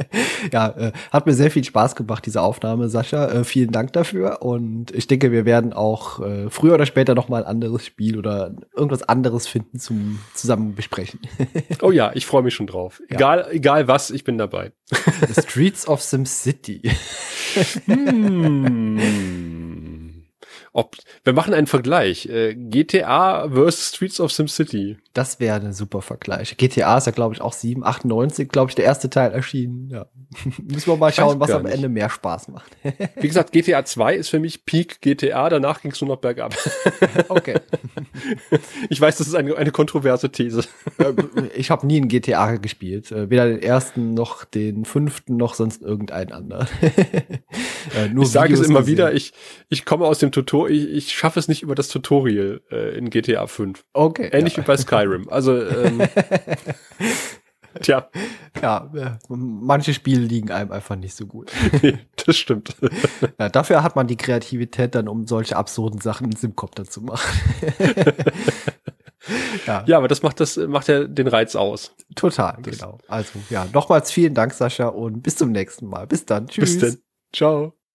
Ja, 0.52 0.68
äh, 0.68 0.92
hat 1.10 1.26
mir 1.26 1.34
sehr 1.34 1.50
viel 1.50 1.64
Spaß 1.64 1.96
gemacht, 1.96 2.24
diese 2.26 2.40
Aufnahme, 2.40 2.88
Sascha. 2.88 3.26
Äh, 3.26 3.44
vielen 3.44 3.72
Dank 3.72 3.92
dafür. 3.92 4.42
Und 4.42 4.94
ich 4.94 5.06
denke, 5.06 5.32
wir 5.32 5.44
werden 5.44 5.72
auch 5.72 6.20
äh, 6.20 6.50
früher 6.50 6.74
oder 6.74 6.86
später 6.86 7.14
noch 7.14 7.28
mal 7.28 7.42
ein 7.44 7.48
anderes 7.48 7.84
Spiel 7.84 8.18
oder 8.18 8.54
irgendwas 8.74 9.02
anderes 9.02 9.46
finden 9.46 9.78
zum 9.78 10.18
zusammen 10.34 10.74
besprechen. 10.74 11.20
oh 11.82 11.90
ja, 11.90 12.12
ich 12.14 12.26
freue 12.26 12.42
mich 12.42 12.54
schon 12.54 12.66
drauf. 12.66 13.00
Ja. 13.08 13.16
Egal, 13.16 13.46
egal 13.50 13.88
was, 13.88 14.10
ich 14.10 14.24
bin 14.24 14.38
dabei. 14.38 14.72
The 14.90 15.42
Streets 15.42 15.88
of 15.88 16.02
SimCity. 16.02 16.82
hm. 17.86 19.65
Ob, 20.77 20.95
wir 21.24 21.33
machen 21.33 21.55
einen 21.55 21.66
Vergleich. 21.66 22.27
Äh, 22.27 22.55
GTA 22.55 23.49
versus 23.49 23.95
Streets 23.95 24.20
of 24.20 24.31
SimCity. 24.31 24.99
Das 25.14 25.41
wäre 25.41 25.59
ein 25.59 25.72
super 25.72 26.03
Vergleich. 26.03 26.55
GTA 26.59 26.99
ist 26.99 27.07
ja, 27.07 27.12
glaube 27.12 27.35
ich, 27.35 27.41
auch 27.41 27.55
7, 27.55 27.83
98, 27.83 28.51
glaube 28.51 28.70
ich, 28.70 28.74
der 28.74 28.85
erste 28.85 29.09
Teil 29.09 29.33
erschienen. 29.33 29.89
Ja. 29.89 30.05
Müssen 30.62 30.89
wir 30.89 30.99
mal 30.99 31.11
schauen, 31.11 31.41
was 31.41 31.51
am 31.51 31.62
nicht. 31.62 31.72
Ende 31.72 31.89
mehr 31.89 32.11
Spaß 32.11 32.49
macht. 32.49 32.77
Wie 33.16 33.27
gesagt, 33.27 33.53
GTA 33.53 33.87
2 33.87 34.16
ist 34.16 34.29
für 34.29 34.39
mich 34.39 34.66
Peak 34.66 35.01
GTA, 35.01 35.49
danach 35.49 35.81
ging 35.81 35.93
es 35.93 36.01
nur 36.03 36.09
noch 36.09 36.18
bergab. 36.18 36.55
okay. 37.29 37.55
Ich 38.91 39.01
weiß, 39.01 39.16
das 39.16 39.29
ist 39.29 39.35
eine, 39.35 39.57
eine 39.57 39.70
kontroverse 39.70 40.31
These. 40.31 40.64
Äh, 40.99 41.14
ich 41.55 41.70
habe 41.70 41.87
nie 41.87 42.03
ein 42.03 42.09
GTA 42.09 42.57
gespielt. 42.57 43.11
Äh, 43.12 43.31
weder 43.31 43.47
den 43.47 43.62
ersten 43.62 44.12
noch 44.12 44.45
den 44.45 44.85
fünften 44.85 45.39
noch 45.39 45.55
sonst 45.55 45.81
irgendeinen 45.81 46.33
anderen. 46.33 46.68
Äh, 47.95 48.11
ich 48.20 48.29
sage 48.29 48.53
es 48.53 48.61
immer 48.61 48.81
gesehen. 48.81 48.93
wieder, 48.93 49.14
ich, 49.14 49.33
ich 49.70 49.87
komme 49.87 50.05
aus 50.05 50.18
dem 50.18 50.33
Tutorial, 50.33 50.65
ich, 50.68 50.88
ich 50.90 51.12
schaffe 51.12 51.38
es 51.38 51.48
nicht 51.48 51.62
über 51.62 51.74
das 51.74 51.88
Tutorial 51.88 52.60
äh, 52.70 52.96
in 52.96 53.10
GTA 53.10 53.46
5. 53.46 53.84
Okay. 53.92 54.30
Ähnlich 54.32 54.56
ja. 54.56 54.62
wie 54.62 54.66
bei 54.66 54.76
Skyrim. 54.76 55.28
Also 55.28 55.60
ähm, 55.60 56.02
Tja. 57.80 58.08
Ja, 58.62 58.90
manche 59.28 59.92
Spiele 59.92 60.22
liegen 60.22 60.50
einem 60.50 60.72
einfach 60.72 60.96
nicht 60.96 61.14
so 61.14 61.26
gut. 61.26 61.52
das 62.26 62.36
stimmt. 62.36 62.74
Ja, 63.38 63.48
dafür 63.48 63.82
hat 63.82 63.96
man 63.96 64.06
die 64.06 64.16
Kreativität 64.16 64.94
dann, 64.94 65.08
um 65.08 65.26
solche 65.26 65.56
absurden 65.56 66.00
Sachen 66.00 66.26
im 66.26 66.32
Simcopter 66.32 66.84
zu 66.84 67.02
machen. 67.02 67.38
ja. 69.66 69.84
ja, 69.86 69.98
aber 69.98 70.08
das 70.08 70.22
macht 70.22 70.40
das 70.40 70.56
macht 70.56 70.88
ja 70.88 71.04
den 71.04 71.28
Reiz 71.28 71.54
aus. 71.54 71.94
Total, 72.14 72.58
das 72.62 72.78
genau. 72.78 72.98
Also 73.08 73.38
ja, 73.50 73.66
nochmals 73.72 74.10
vielen 74.10 74.34
Dank, 74.34 74.54
Sascha, 74.54 74.88
und 74.88 75.22
bis 75.22 75.36
zum 75.36 75.52
nächsten 75.52 75.86
Mal. 75.86 76.06
Bis 76.06 76.24
dann. 76.24 76.48
Tschüss. 76.48 76.78
Bis 76.78 76.92
dann. 76.92 77.02
Ciao. 77.32 77.86